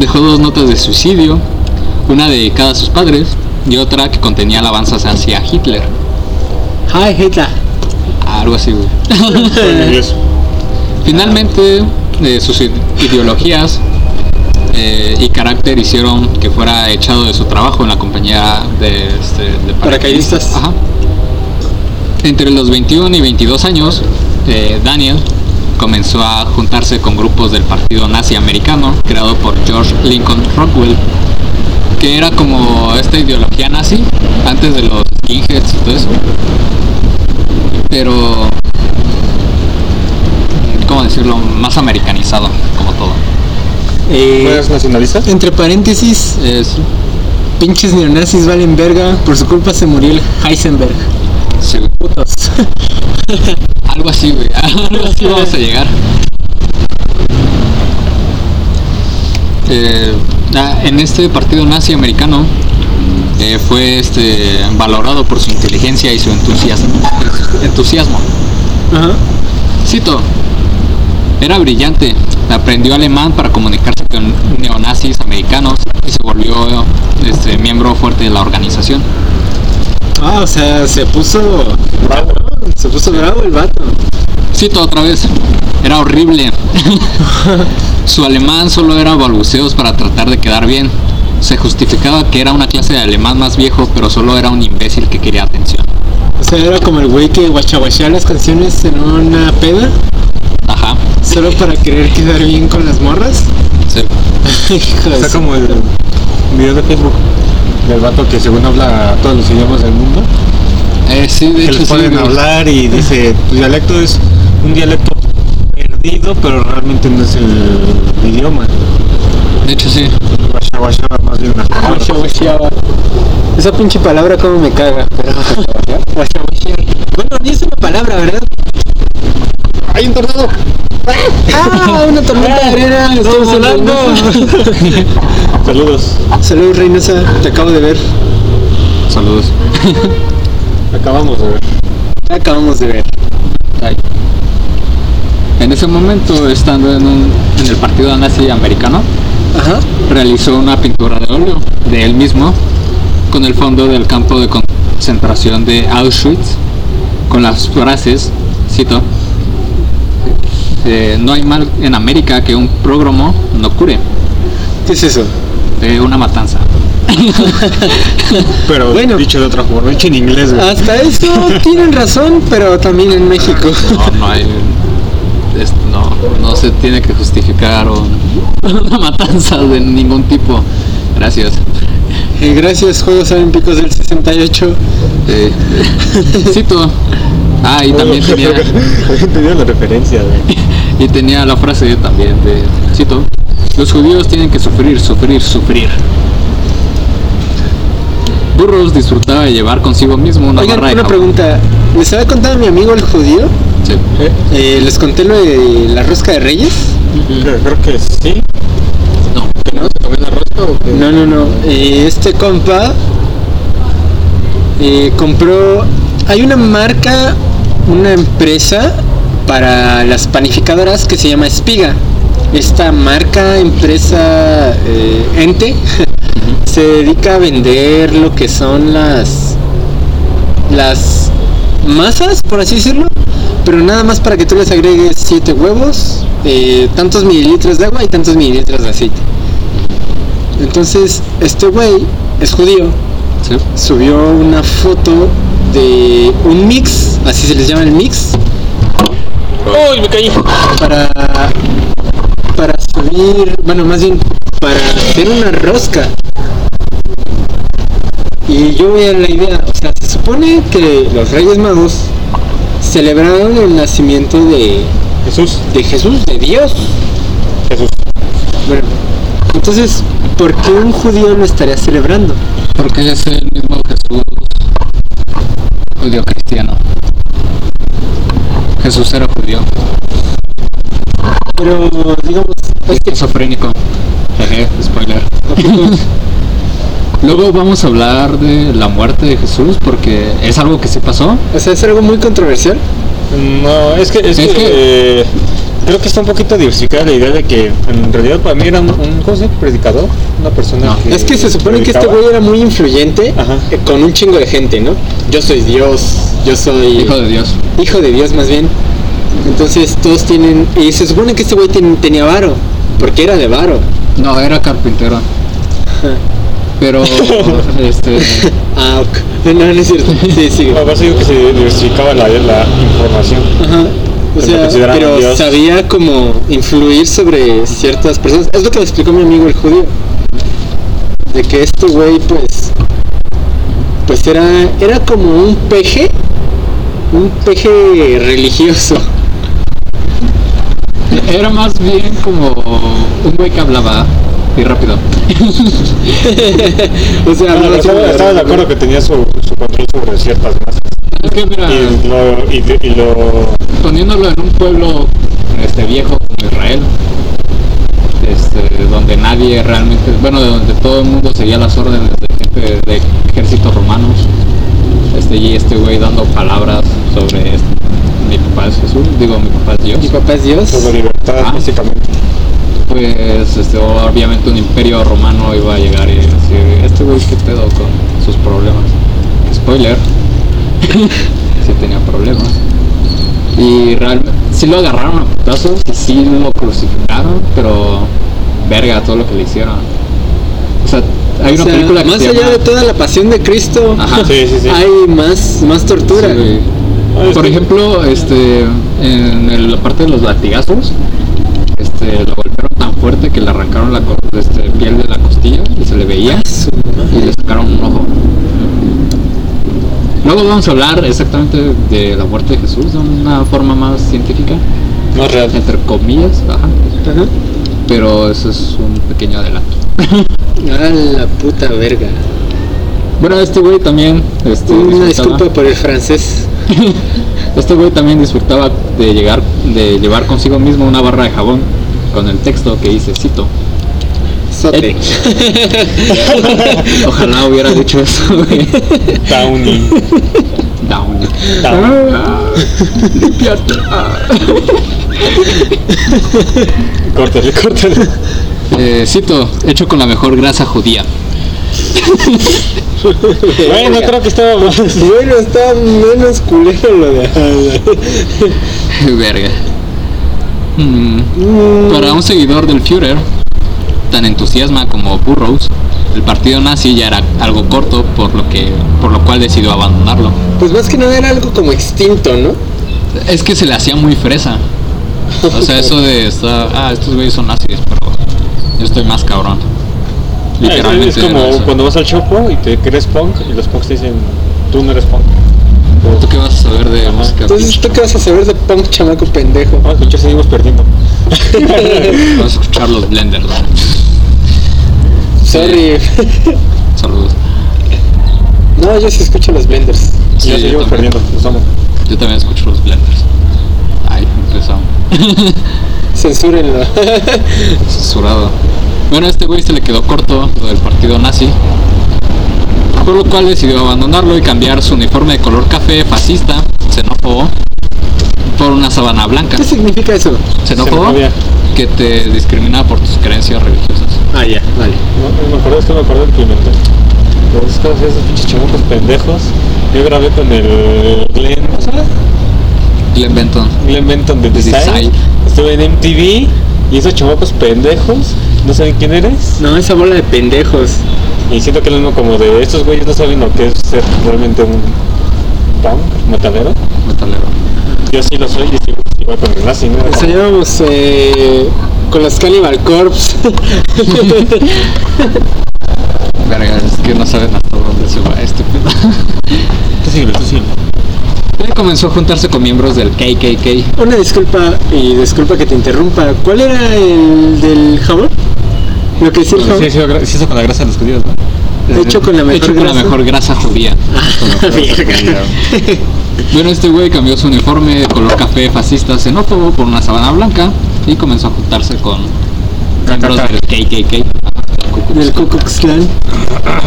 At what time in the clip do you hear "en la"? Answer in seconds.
17.82-17.98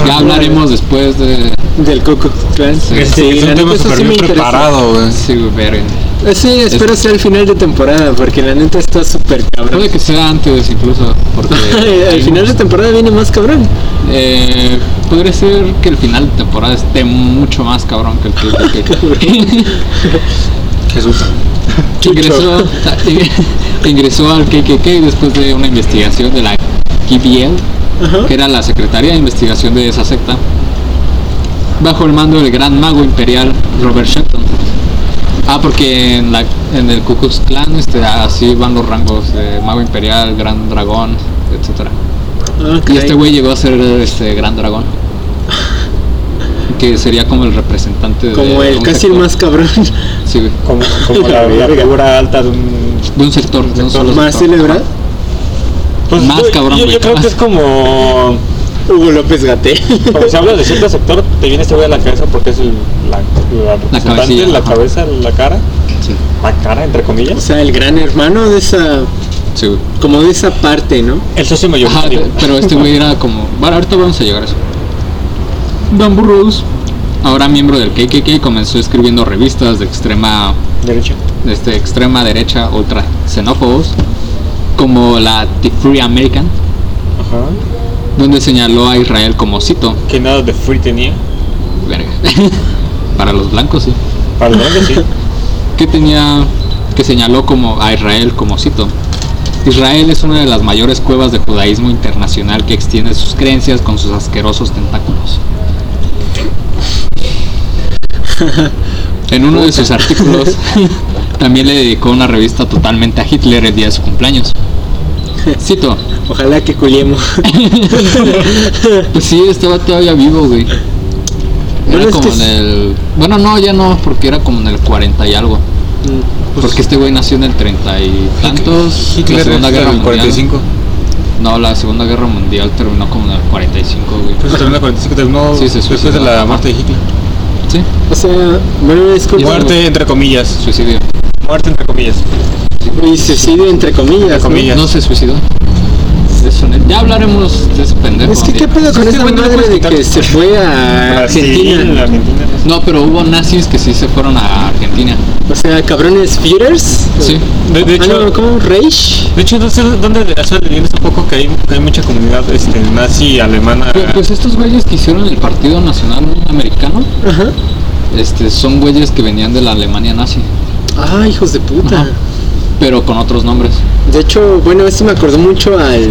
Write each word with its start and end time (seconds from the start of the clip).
Ya 0.06 0.18
hablaremos 0.18 0.72
después 0.72 1.18
de. 1.18 1.52
Del 1.78 2.02
Ku 2.02 2.16
Klux 2.18 2.36
Klan. 2.56 2.80
Sí, 2.80 2.96
Este 2.98 3.30
es 3.30 3.36
la 3.36 3.42
un 3.42 3.48
neta, 3.50 3.56
tema 3.56 3.78
súper 3.78 3.98
sí 3.98 4.04
bien 4.04 4.18
preparado, 4.18 4.94
güey. 4.94 5.12
Sí, 5.12 5.36
güey, 5.36 6.36
Sí, 6.36 6.48
espero 6.62 6.96
sea 6.96 7.12
el 7.12 7.20
final 7.20 7.46
de 7.46 7.56
temporada, 7.56 8.14
porque 8.14 8.42
la 8.42 8.56
neta 8.56 8.80
está 8.80 9.04
súper 9.04 9.44
cabrón. 9.52 9.76
Puede 9.78 9.90
que 9.90 10.00
sea 10.00 10.30
antes 10.30 10.70
incluso, 10.70 11.14
porque. 11.36 11.54
Al 12.12 12.22
final 12.22 12.48
de 12.48 12.54
temporada 12.54 12.92
viene 12.92 13.12
más 13.12 13.30
cabrón. 13.30 13.68
Eh, 14.10 14.80
podría 15.10 15.34
ser 15.34 15.66
que 15.82 15.90
el 15.90 15.98
final 15.98 16.30
de 16.30 16.38
temporada 16.38 16.76
esté 16.76 17.04
mucho 17.04 17.64
más 17.64 17.84
cabrón 17.84 18.18
que 18.20 18.30
el 18.30 18.72
que 18.72 18.84
Jesús. 20.94 21.18
ingresó, 22.04 22.64
ingresó 23.86 24.32
al 24.32 24.46
KKK 24.46 24.86
después 25.04 25.34
de 25.34 25.54
una 25.54 25.68
investigación 25.68 26.34
de 26.34 26.42
la 26.44 26.56
KBL, 27.10 27.56
Ajá. 28.02 28.26
que 28.28 28.34
era 28.34 28.48
la 28.48 28.64
Secretaría 28.64 29.12
de 29.12 29.18
Investigación 29.20 29.76
de 29.76 29.88
esa 29.90 30.04
secta, 30.06 30.36
bajo 31.84 32.06
el 32.06 32.14
mando 32.14 32.40
del 32.42 32.52
gran 32.52 32.80
mago 32.80 33.04
imperial 33.04 33.52
Robert 33.82 34.08
Shelton. 34.08 34.42
Ah, 35.48 35.60
porque 35.62 36.18
en, 36.18 36.32
la, 36.32 36.44
en 36.74 36.90
el 36.90 37.02
Ku 37.02 37.16
Klux 37.18 37.42
Klan 37.46 37.76
este, 37.76 38.04
así 38.04 38.56
van 38.56 38.74
los 38.74 38.86
rangos 38.88 39.34
de 39.34 39.60
mago 39.62 39.82
imperial, 39.82 40.36
gran 40.38 40.70
dragón, 40.70 41.18
etcétera. 41.60 41.92
Ah, 42.64 42.80
Y 42.92 42.98
este 42.98 43.14
güey 43.14 43.32
llegó 43.32 43.52
a 43.52 43.56
ser 43.56 43.74
este 43.74 44.34
gran 44.36 44.56
dragón. 44.56 44.84
Que 46.80 46.98
sería 46.98 47.26
como 47.28 47.44
el 47.46 47.54
representante 47.54 48.28
de 48.28 48.34
Como 48.34 48.62
el 48.64 48.80
casi 48.80 49.08
el 49.08 49.14
sector. 49.14 49.18
más 49.20 49.36
cabrón. 49.38 49.68
Sí, 50.26 50.40
güey. 50.40 50.52
Como, 50.66 50.82
como 51.08 51.28
la, 51.28 51.48
la 51.48 51.68
figura 51.68 52.20
alta 52.20 52.42
de 52.42 52.50
un... 52.50 52.66
De 53.16 53.24
un 53.24 53.32
sector, 53.32 53.66
de 53.74 53.84
un 53.84 53.92
solo 53.92 54.14
más 54.14 54.34
sector. 54.36 54.50
celebrado. 54.56 54.82
Pues 56.18 56.28
Más 56.28 56.42
yo, 56.44 56.52
cabrón, 56.52 56.78
yo, 56.78 56.86
güey. 56.86 56.94
yo 56.96 57.02
creo 57.02 57.16
que 57.16 57.28
es 57.28 57.36
como... 57.36 58.38
Hugo 58.90 59.12
López 59.12 59.44
Gaté. 59.46 59.76
Cuando 60.12 60.30
se 60.30 60.36
habla 60.38 60.54
de 60.54 60.64
cierto 60.66 60.90
sector, 60.90 61.24
te 61.40 61.48
viene 61.48 61.64
este 61.64 61.74
güey 61.74 61.86
a 61.86 61.90
la 61.90 62.00
cabeza 62.00 62.26
porque 62.26 62.50
es 62.50 62.60
el, 62.60 62.74
la, 63.10 63.20
la 63.66 63.78
representante, 63.78 64.48
la 64.48 64.62
cabeza, 64.62 65.06
la 65.06 65.32
cara. 65.32 65.58
Sí, 66.06 66.14
La 66.44 66.52
cara, 66.62 66.84
entre 66.84 67.02
o 67.02 67.06
comillas. 67.06 67.42
sea, 67.42 67.62
el 67.62 67.72
gran 67.72 67.98
hermano 67.98 68.50
de 68.50 68.58
esa. 68.58 69.04
sí. 69.56 69.68
Como 70.02 70.20
de 70.22 70.32
esa 70.32 70.52
parte, 70.52 71.02
¿no? 71.02 71.16
El 71.38 71.46
socio 71.46 71.70
mayoritario. 71.70 72.20
de- 72.20 72.32
pero 72.42 72.58
este 72.58 72.76
güey 72.76 72.98
era 72.98 73.16
como. 73.18 73.48
Bueno, 73.58 73.76
ahorita 73.78 73.96
vamos 73.96 74.20
a 74.20 74.24
llegar 74.26 74.42
a 74.42 74.46
eso. 74.48 74.56
Dan 75.98 76.16
Burroughs, 76.18 76.64
ahora 77.24 77.48
miembro 77.48 77.80
del 77.80 77.92
KKK, 77.92 78.42
comenzó 78.42 78.80
escribiendo 78.80 79.24
revistas 79.24 79.80
de 79.80 79.86
extrema, 79.86 80.54
Derecho. 80.86 81.14
de 81.46 81.54
este, 81.54 81.74
extrema 81.78 82.24
derecha 82.26 82.70
ultra 82.70 83.06
xenófobos, 83.28 83.92
como 84.78 85.20
la 85.20 85.48
The 85.62 85.72
Free 85.82 86.00
American, 86.00 86.46
Ajá. 87.20 87.46
donde 88.18 88.42
señaló 88.42 88.90
a 88.90 88.98
Israel 88.98 89.36
como 89.36 89.62
cito, 89.62 89.96
Que 90.10 90.20
nada 90.20 90.42
de 90.42 90.54
free 90.54 90.80
tenía. 90.80 91.14
verga. 91.88 92.10
Para 93.18 93.32
los 93.34 93.52
blancos, 93.52 93.84
sí. 93.84 93.94
Para 94.40 94.56
el 94.56 94.62
hombre, 94.62 94.84
sí. 94.86 94.96
que 95.78 95.88
tenía 95.88 96.46
que 96.96 97.04
señaló 97.04 97.46
como 97.46 97.82
a 97.82 97.92
Israel 97.92 98.34
como 98.36 98.60
cito 98.60 98.88
Israel 99.66 100.12
es 100.12 100.22
una 100.24 100.40
de 100.40 100.46
las 100.46 100.62
mayores 100.62 101.00
cuevas 101.02 101.32
de 101.32 101.40
judaísmo 101.40 101.90
internacional 101.90 102.66
que 102.66 102.74
extiende 102.76 103.16
sus 103.16 103.34
creencias 103.34 103.82
con 103.82 103.98
sus 103.98 104.12
asquerosos 104.12 104.72
tentáculos. 104.72 105.40
En 109.32 109.46
uno 109.46 109.62
de 109.62 109.72
sus 109.72 109.90
artículos 109.90 110.50
también 111.44 111.68
le 111.68 111.74
dedicó 111.74 112.10
una 112.10 112.26
revista 112.26 112.66
totalmente 112.66 113.20
a 113.20 113.28
Hitler 113.30 113.66
el 113.66 113.76
día 113.76 113.88
de 113.88 113.92
su 113.92 114.02
cumpleaños. 114.02 114.54
Cito, 115.60 115.98
Ojalá 116.30 116.64
que 116.64 116.74
culiemos. 116.74 117.22
pues 119.12 119.26
sí, 119.26 119.44
estaba 119.50 119.78
todavía 119.78 120.14
vivo, 120.14 120.48
güey. 120.48 120.64
Bueno, 120.64 122.00
Era 122.00 122.04
es 122.06 122.12
como 122.16 122.30
que 122.30 122.34
en 122.36 122.42
el... 122.42 122.96
Bueno, 123.18 123.38
no, 123.40 123.60
ya 123.60 123.74
no, 123.74 123.98
porque 124.06 124.30
era 124.30 124.40
como 124.40 124.62
en 124.62 124.68
el 124.68 124.80
40 124.80 125.28
y 125.28 125.34
algo. 125.34 125.58
Mm, 125.58 126.62
Porque 126.62 126.82
este 126.82 126.96
güey 126.96 127.12
nació 127.12 127.36
en 127.36 127.44
el 127.44 127.54
30 127.56 128.00
y 128.00 128.30
tantos. 128.42 129.16
Hitler 129.18 129.40
la 129.40 129.44
Segunda 129.44 129.70
Guerra 129.70 129.92
Mundial. 129.92 130.04
45. 130.04 130.60
No, 131.42 131.60
la 131.60 131.76
Segunda 131.76 132.06
Guerra 132.06 132.26
Mundial 132.26 132.72
terminó 132.78 133.10
como 133.10 133.26
en 133.26 133.32
el 133.32 133.42
45, 133.52 134.18
güey. 134.24 134.36
Pues 134.36 134.54
terminó 134.54 134.76
el 134.76 134.82
45, 134.82 135.16
terminó 135.18 135.58
Sí, 135.58 135.68
se 135.68 135.80
después 135.80 136.02
de 136.02 136.22
la 136.22 136.46
muerte 136.46 136.70
de 136.70 136.74
Hitler. 136.76 136.98
Sí, 137.68 137.82
O 138.10 138.16
sea, 138.16 138.32
bueno, 138.82 139.12
es 139.12 139.28
como. 139.28 139.42
Muerte 139.42 139.88
entre 139.88 140.06
comillas. 140.06 140.48
suicidio. 140.48 141.00
Muerte 141.48 141.70
entre 141.70 141.86
comillas. 141.86 142.16
Y 143.04 143.18
suicidio 143.18 143.70
entre 143.70 143.92
comillas. 143.92 144.22
Entre 144.24 144.38
¿no? 144.38 144.44
comillas. 144.44 144.78
No 144.78 144.88
se 144.88 145.02
suicidó. 145.02 145.34
Ya 146.90 147.00
hablaremos 147.00 147.70
de 147.78 147.84
ese 147.84 147.96
pendejo. 147.96 148.34
Es 148.34 148.44
que 148.44 148.52
un 148.52 148.58
qué 148.58 148.68
pedo 148.68 148.92
con 148.92 149.04
Este 149.08 149.16
esa 149.16 149.26
madre 149.32 149.70
de 149.70 149.80
que 149.80 150.04
se 150.04 150.22
fue 150.22 150.58
a 150.58 151.20
Argentina. 151.20 152.02
Argentina. 152.02 152.46
No, 152.66 152.82
pero 152.82 153.04
hubo 153.04 153.24
nazis 153.24 153.66
que 153.68 153.80
sí 153.80 153.94
se 153.94 154.10
fueron 154.10 154.36
a 154.36 154.68
Argentina. 154.68 155.16
O 155.50 155.56
sea, 155.56 155.82
cabrones 155.84 156.38
Führers. 156.40 157.08
Sí. 157.20 157.38
De, 157.74 157.84
de 157.86 157.94
Ah, 157.94 157.96
hecho, 157.96 158.26
no, 158.26 158.34
¿cómo? 158.34 158.60
Reich. 158.60 159.30
de 159.36 159.42
hecho, 159.42 159.58
no 159.58 159.70
sé 159.70 159.84
dónde 160.02 160.36
hace 160.38 160.60
poco 161.02 161.26
que 161.30 161.36
hay, 161.38 161.48
que 161.68 161.76
hay 161.76 161.80
mucha 161.80 162.02
comunidad 162.02 162.44
este, 162.54 162.78
nazi 162.94 163.40
alemana. 163.40 163.92
Pues, 163.94 164.06
pues 164.14 164.32
estos 164.32 164.58
güeyes 164.58 164.84
que 164.84 164.96
hicieron 164.96 165.26
el 165.26 165.38
Partido 165.38 165.80
Nacional 165.80 166.26
Americano, 166.50 167.04
Ajá. 167.26 167.52
este, 168.18 168.50
son 168.52 168.82
güeyes 168.82 169.12
que 169.12 169.22
venían 169.22 169.54
de 169.54 169.62
la 169.62 169.72
Alemania 169.72 170.14
nazi, 170.14 170.40
Ah, 170.98 171.28
hijos 171.28 171.54
de 171.54 171.60
puta. 171.60 172.02
Ajá. 172.02 172.10
pero 172.80 173.04
con 173.06 173.18
otros 173.18 173.44
nombres. 173.44 173.72
De 174.12 174.20
hecho, 174.20 174.60
bueno, 174.64 174.86
esto 174.86 175.04
me 175.06 175.12
acordó 175.12 175.38
mucho 175.38 175.78
al. 175.78 176.10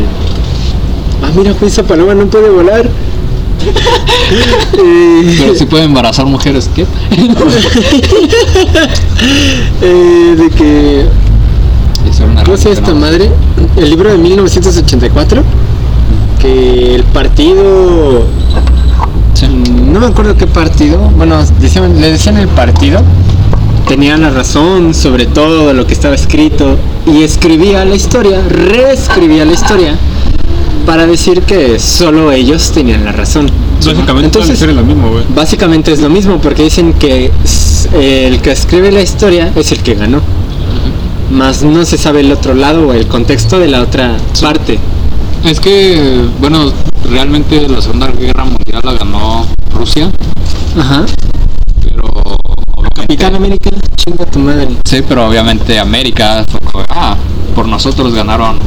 Ah, 1.23 1.31
mira, 1.37 1.53
pues 1.55 1.73
esa 1.73 1.83
paloma 1.85 2.15
no 2.15 2.27
puede 2.27 2.49
volar. 2.51 2.89
Eh, 4.73 5.37
Pero 5.39 5.55
sí 5.55 5.67
puede 5.67 5.85
embarazar 5.85 6.27
mujeres, 6.27 6.69
¿qué? 6.75 6.83
eh, 9.83 10.35
de 10.37 10.51
que. 10.51 11.07
¿Cómo 12.45 12.57
se 12.57 12.73
esta 12.73 12.95
madre? 12.95 13.31
El 13.77 13.91
libro 13.91 14.11
de 14.11 14.19
1984. 14.19 15.43
Que 16.41 16.95
el 16.97 17.05
partido. 17.05 18.25
Sí. 19.35 19.47
No 19.47 20.01
me 20.01 20.07
acuerdo 20.07 20.37
qué 20.37 20.47
partido. 20.47 20.99
Bueno, 21.17 21.37
decían- 21.61 22.01
le 22.01 22.11
decían 22.13 22.37
el 22.37 22.49
partido. 22.49 23.01
Tenía 23.89 24.17
la 24.17 24.31
razón 24.31 24.95
sobre 24.95 25.27
todo 25.27 25.73
lo 25.75 25.87
que 25.87 25.93
estaba 25.93 26.15
escrito. 26.15 26.77
Y 27.07 27.23
escribía 27.23 27.85
la 27.85 27.95
historia, 27.95 28.41
reescribía 28.49 29.45
la 29.45 29.53
historia. 29.53 29.97
Para 30.87 31.07
decir 31.07 31.43
que 31.43 31.79
solo 31.79 32.33
ellos 32.33 32.73
tenían 32.73 33.05
la 33.05 33.13
razón. 33.13 33.51
Básicamente, 33.85 34.27
Entonces- 34.27 34.63
es 34.63 34.75
lo 34.75 34.83
mismo. 34.83 35.11
Básicamente 35.35 35.93
es 35.93 36.01
lo 36.01 36.09
mismo 36.09 36.39
porque 36.41 36.65
dicen 36.65 36.95
que 36.95 37.31
el 37.95 38.41
que 38.41 38.53
escribe 38.53 38.91
la 38.93 39.03
historia 39.03 39.53
es 39.55 39.73
el 39.73 39.79
que 39.83 39.95
ganó. 39.95 40.21
Más 41.31 41.63
no 41.63 41.85
se 41.85 41.99
sabe 41.99 42.21
el 42.21 42.33
otro 42.33 42.55
lado 42.55 42.89
o 42.89 42.93
el 42.93 43.07
contexto 43.07 43.59
de 43.59 43.69
la 43.69 43.83
otra 43.83 44.17
parte. 44.41 44.79
Es 45.45 45.61
que, 45.61 46.25
bueno, 46.41 46.73
realmente 47.11 47.67
la 47.69 47.81
Segunda 47.81 48.09
Guerra 48.09 48.45
Mundial 48.45 48.81
la 48.85 48.93
ganó 48.93 49.47
Rusia, 49.75 50.11
Ajá. 50.79 51.05
Capitán 53.03 53.35
América, 53.35 53.71
chinga 53.97 54.25
tu 54.27 54.39
madre. 54.39 54.69
sí, 54.85 55.03
pero 55.09 55.27
obviamente 55.29 55.79
América 55.79 56.45
fue 56.71 56.85
ah, 56.89 57.17
por 57.55 57.67
nosotros 57.67 58.15
ganaron. 58.15 58.59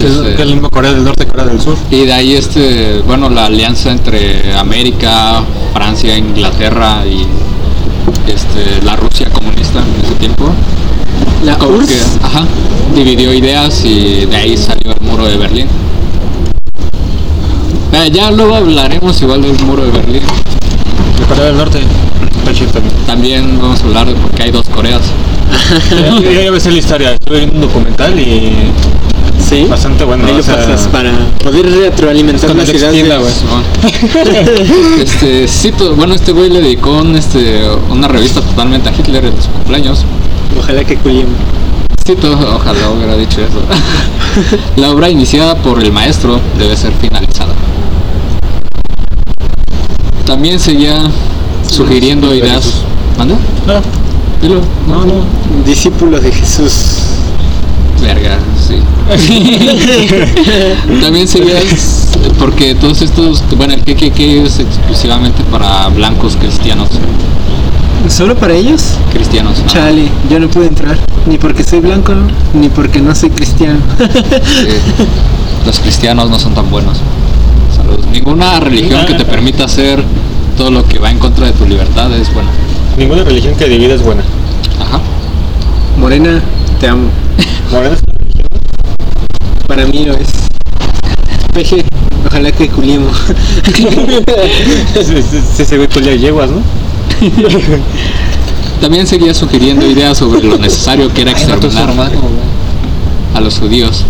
Es, 0.00 0.12
que 0.36 0.42
es 0.42 0.48
lo 0.48 0.54
mismo 0.54 0.70
Corea 0.70 0.92
del 0.92 1.04
Norte 1.04 1.26
Corea 1.26 1.46
del 1.46 1.60
Sur. 1.60 1.76
y 1.90 2.04
de 2.04 2.12
ahí 2.12 2.34
este, 2.34 3.00
bueno, 3.06 3.28
la 3.28 3.46
alianza 3.46 3.90
entre 3.90 4.54
América, 4.54 5.42
Francia, 5.72 6.16
Inglaterra 6.16 7.04
y 7.06 7.26
este, 8.30 8.82
la 8.84 8.96
Rusia 8.96 9.30
comunista 9.30 9.80
en 9.80 10.04
ese 10.04 10.14
tiempo, 10.14 10.50
La 11.42 11.56
como 11.58 11.78
URSS. 11.78 11.88
que, 11.88 12.24
ajá, 12.26 12.44
dividió 12.94 13.32
ideas 13.34 13.84
y 13.84 14.26
de 14.26 14.36
ahí 14.36 14.56
salió 14.56 14.92
el 14.92 15.00
muro 15.00 15.26
de 15.26 15.36
Berlín. 15.38 15.66
Eh, 17.92 18.10
ya 18.12 18.30
luego 18.30 18.54
hablaremos 18.56 19.20
igual 19.22 19.42
del 19.42 19.58
muro 19.64 19.84
de 19.84 19.90
Berlín. 19.90 20.22
De 21.18 21.24
Corea 21.26 21.44
del 21.46 21.56
Norte. 21.56 21.80
También. 23.06 23.58
Vamos 23.60 23.80
a 23.80 23.84
hablar 23.84 24.06
de 24.06 24.14
por 24.14 24.30
qué 24.32 24.44
hay 24.44 24.50
dos 24.50 24.68
Coreas. 24.68 25.02
Ya, 26.22 26.42
ya, 26.44 26.50
ves 26.50 26.66
la 26.66 26.72
historia. 26.78 27.12
Estuve 27.12 27.38
viendo 27.38 27.54
un 27.56 27.60
documental 27.62 28.18
y 28.18 28.52
Sí. 29.48 29.66
bastante 29.68 30.04
bueno. 30.04 30.26
Ahí 30.26 30.32
o 30.34 30.36
lo 30.38 30.42
sea, 30.42 30.56
pasas 30.56 30.88
para 30.88 31.12
poder 31.42 31.70
retroalimentar 31.70 32.50
ideas 32.50 32.68
extienda, 32.70 33.18
de- 33.18 35.02
este, 35.02 35.48
sí, 35.48 35.70
to- 35.72 35.94
bueno, 35.96 36.14
este 36.14 36.32
güey 36.32 36.48
le 36.50 36.60
dedicó 36.62 36.92
un, 36.92 37.14
este, 37.14 37.60
una 37.90 38.08
revista 38.08 38.40
totalmente 38.40 38.88
a 38.88 38.92
Hitler 38.92 39.24
en 39.26 39.42
su 39.42 39.48
cumpleaños. 39.50 40.04
Ojalá 40.58 40.82
que 40.84 40.96
culiemos. 40.96 41.34
Sí, 42.06 42.14
ojalá 42.22 42.90
hubiera 42.90 43.16
dicho 43.16 43.40
eso. 43.42 43.60
La 44.76 44.90
obra 44.90 45.08
iniciada 45.10 45.54
por 45.56 45.82
el 45.82 45.92
maestro 45.92 46.40
debe 46.58 46.76
ser 46.76 46.92
finalizada. 47.00 47.54
También 50.26 50.58
seguía 50.58 51.02
sugiriendo 51.74 52.34
ideas. 52.34 52.82
¿Manda? 53.18 53.34
No, 53.66 53.80
Dilo. 54.40 54.60
no, 54.88 55.04
no. 55.04 55.24
Discípulos 55.66 56.22
de 56.22 56.32
Jesús. 56.32 56.72
Verga, 58.00 58.38
sí. 58.66 58.76
También 61.02 61.26
serías, 61.26 62.08
porque 62.38 62.74
todos 62.74 63.00
estos, 63.02 63.42
bueno, 63.56 63.74
el 63.74 63.80
KKK 63.80 64.20
es 64.44 64.58
exclusivamente 64.60 65.42
para 65.50 65.88
blancos 65.88 66.36
cristianos. 66.36 66.88
¿Solo 68.08 68.34
para 68.36 68.52
ellos? 68.54 68.94
Cristianos. 69.12 69.56
ah, 69.64 69.66
Chale, 69.66 70.08
yo 70.30 70.38
no 70.38 70.48
pude 70.48 70.66
entrar. 70.66 70.98
Ni 71.26 71.38
porque 71.38 71.64
soy 71.64 71.80
blanco, 71.80 72.12
ni 72.52 72.68
porque 72.68 73.00
no 73.00 73.14
soy 73.14 73.30
cristiano. 73.30 73.78
eh, 73.98 74.80
los 75.64 75.78
cristianos 75.80 76.28
no 76.28 76.38
son 76.38 76.54
tan 76.54 76.70
buenos. 76.70 76.98
Saludos. 77.74 78.06
Ninguna 78.12 78.60
religión 78.60 79.06
que 79.06 79.14
te 79.14 79.24
permita 79.24 79.64
hacer 79.64 80.04
todo 80.56 80.70
lo 80.70 80.86
que 80.86 80.98
va 80.98 81.10
en 81.10 81.18
contra 81.18 81.46
de 81.46 81.52
tu 81.52 81.66
libertad 81.66 82.12
es 82.12 82.32
buena. 82.32 82.50
Ninguna 82.96 83.24
religión 83.24 83.54
que 83.56 83.68
divida 83.68 83.94
es 83.94 84.02
buena. 84.02 84.22
Ajá. 84.80 85.00
Morena, 85.98 86.40
te 86.80 86.88
amo. 86.88 87.08
Morena 87.70 87.94
es 87.94 88.02
una 88.02 88.18
religión. 88.18 88.46
Para 89.66 89.86
mí 89.86 90.04
lo 90.04 90.14
es. 90.14 90.28
Peje, 91.52 91.84
ojalá 92.26 92.52
que 92.52 92.68
culiemos. 92.68 93.16
Sí, 95.56 95.64
se 95.64 95.78
ve 95.78 95.88
con 95.88 96.02
yeguas, 96.02 96.50
¿no? 96.50 96.62
También 98.80 99.06
seguía 99.06 99.32
sugiriendo 99.34 99.86
ideas 99.86 100.18
sobre 100.18 100.42
lo 100.42 100.58
necesario 100.58 101.12
que 101.12 101.22
era 101.22 101.30
exterminar 101.30 101.90
a 103.34 103.40
los 103.40 103.58
judíos 103.58 104.04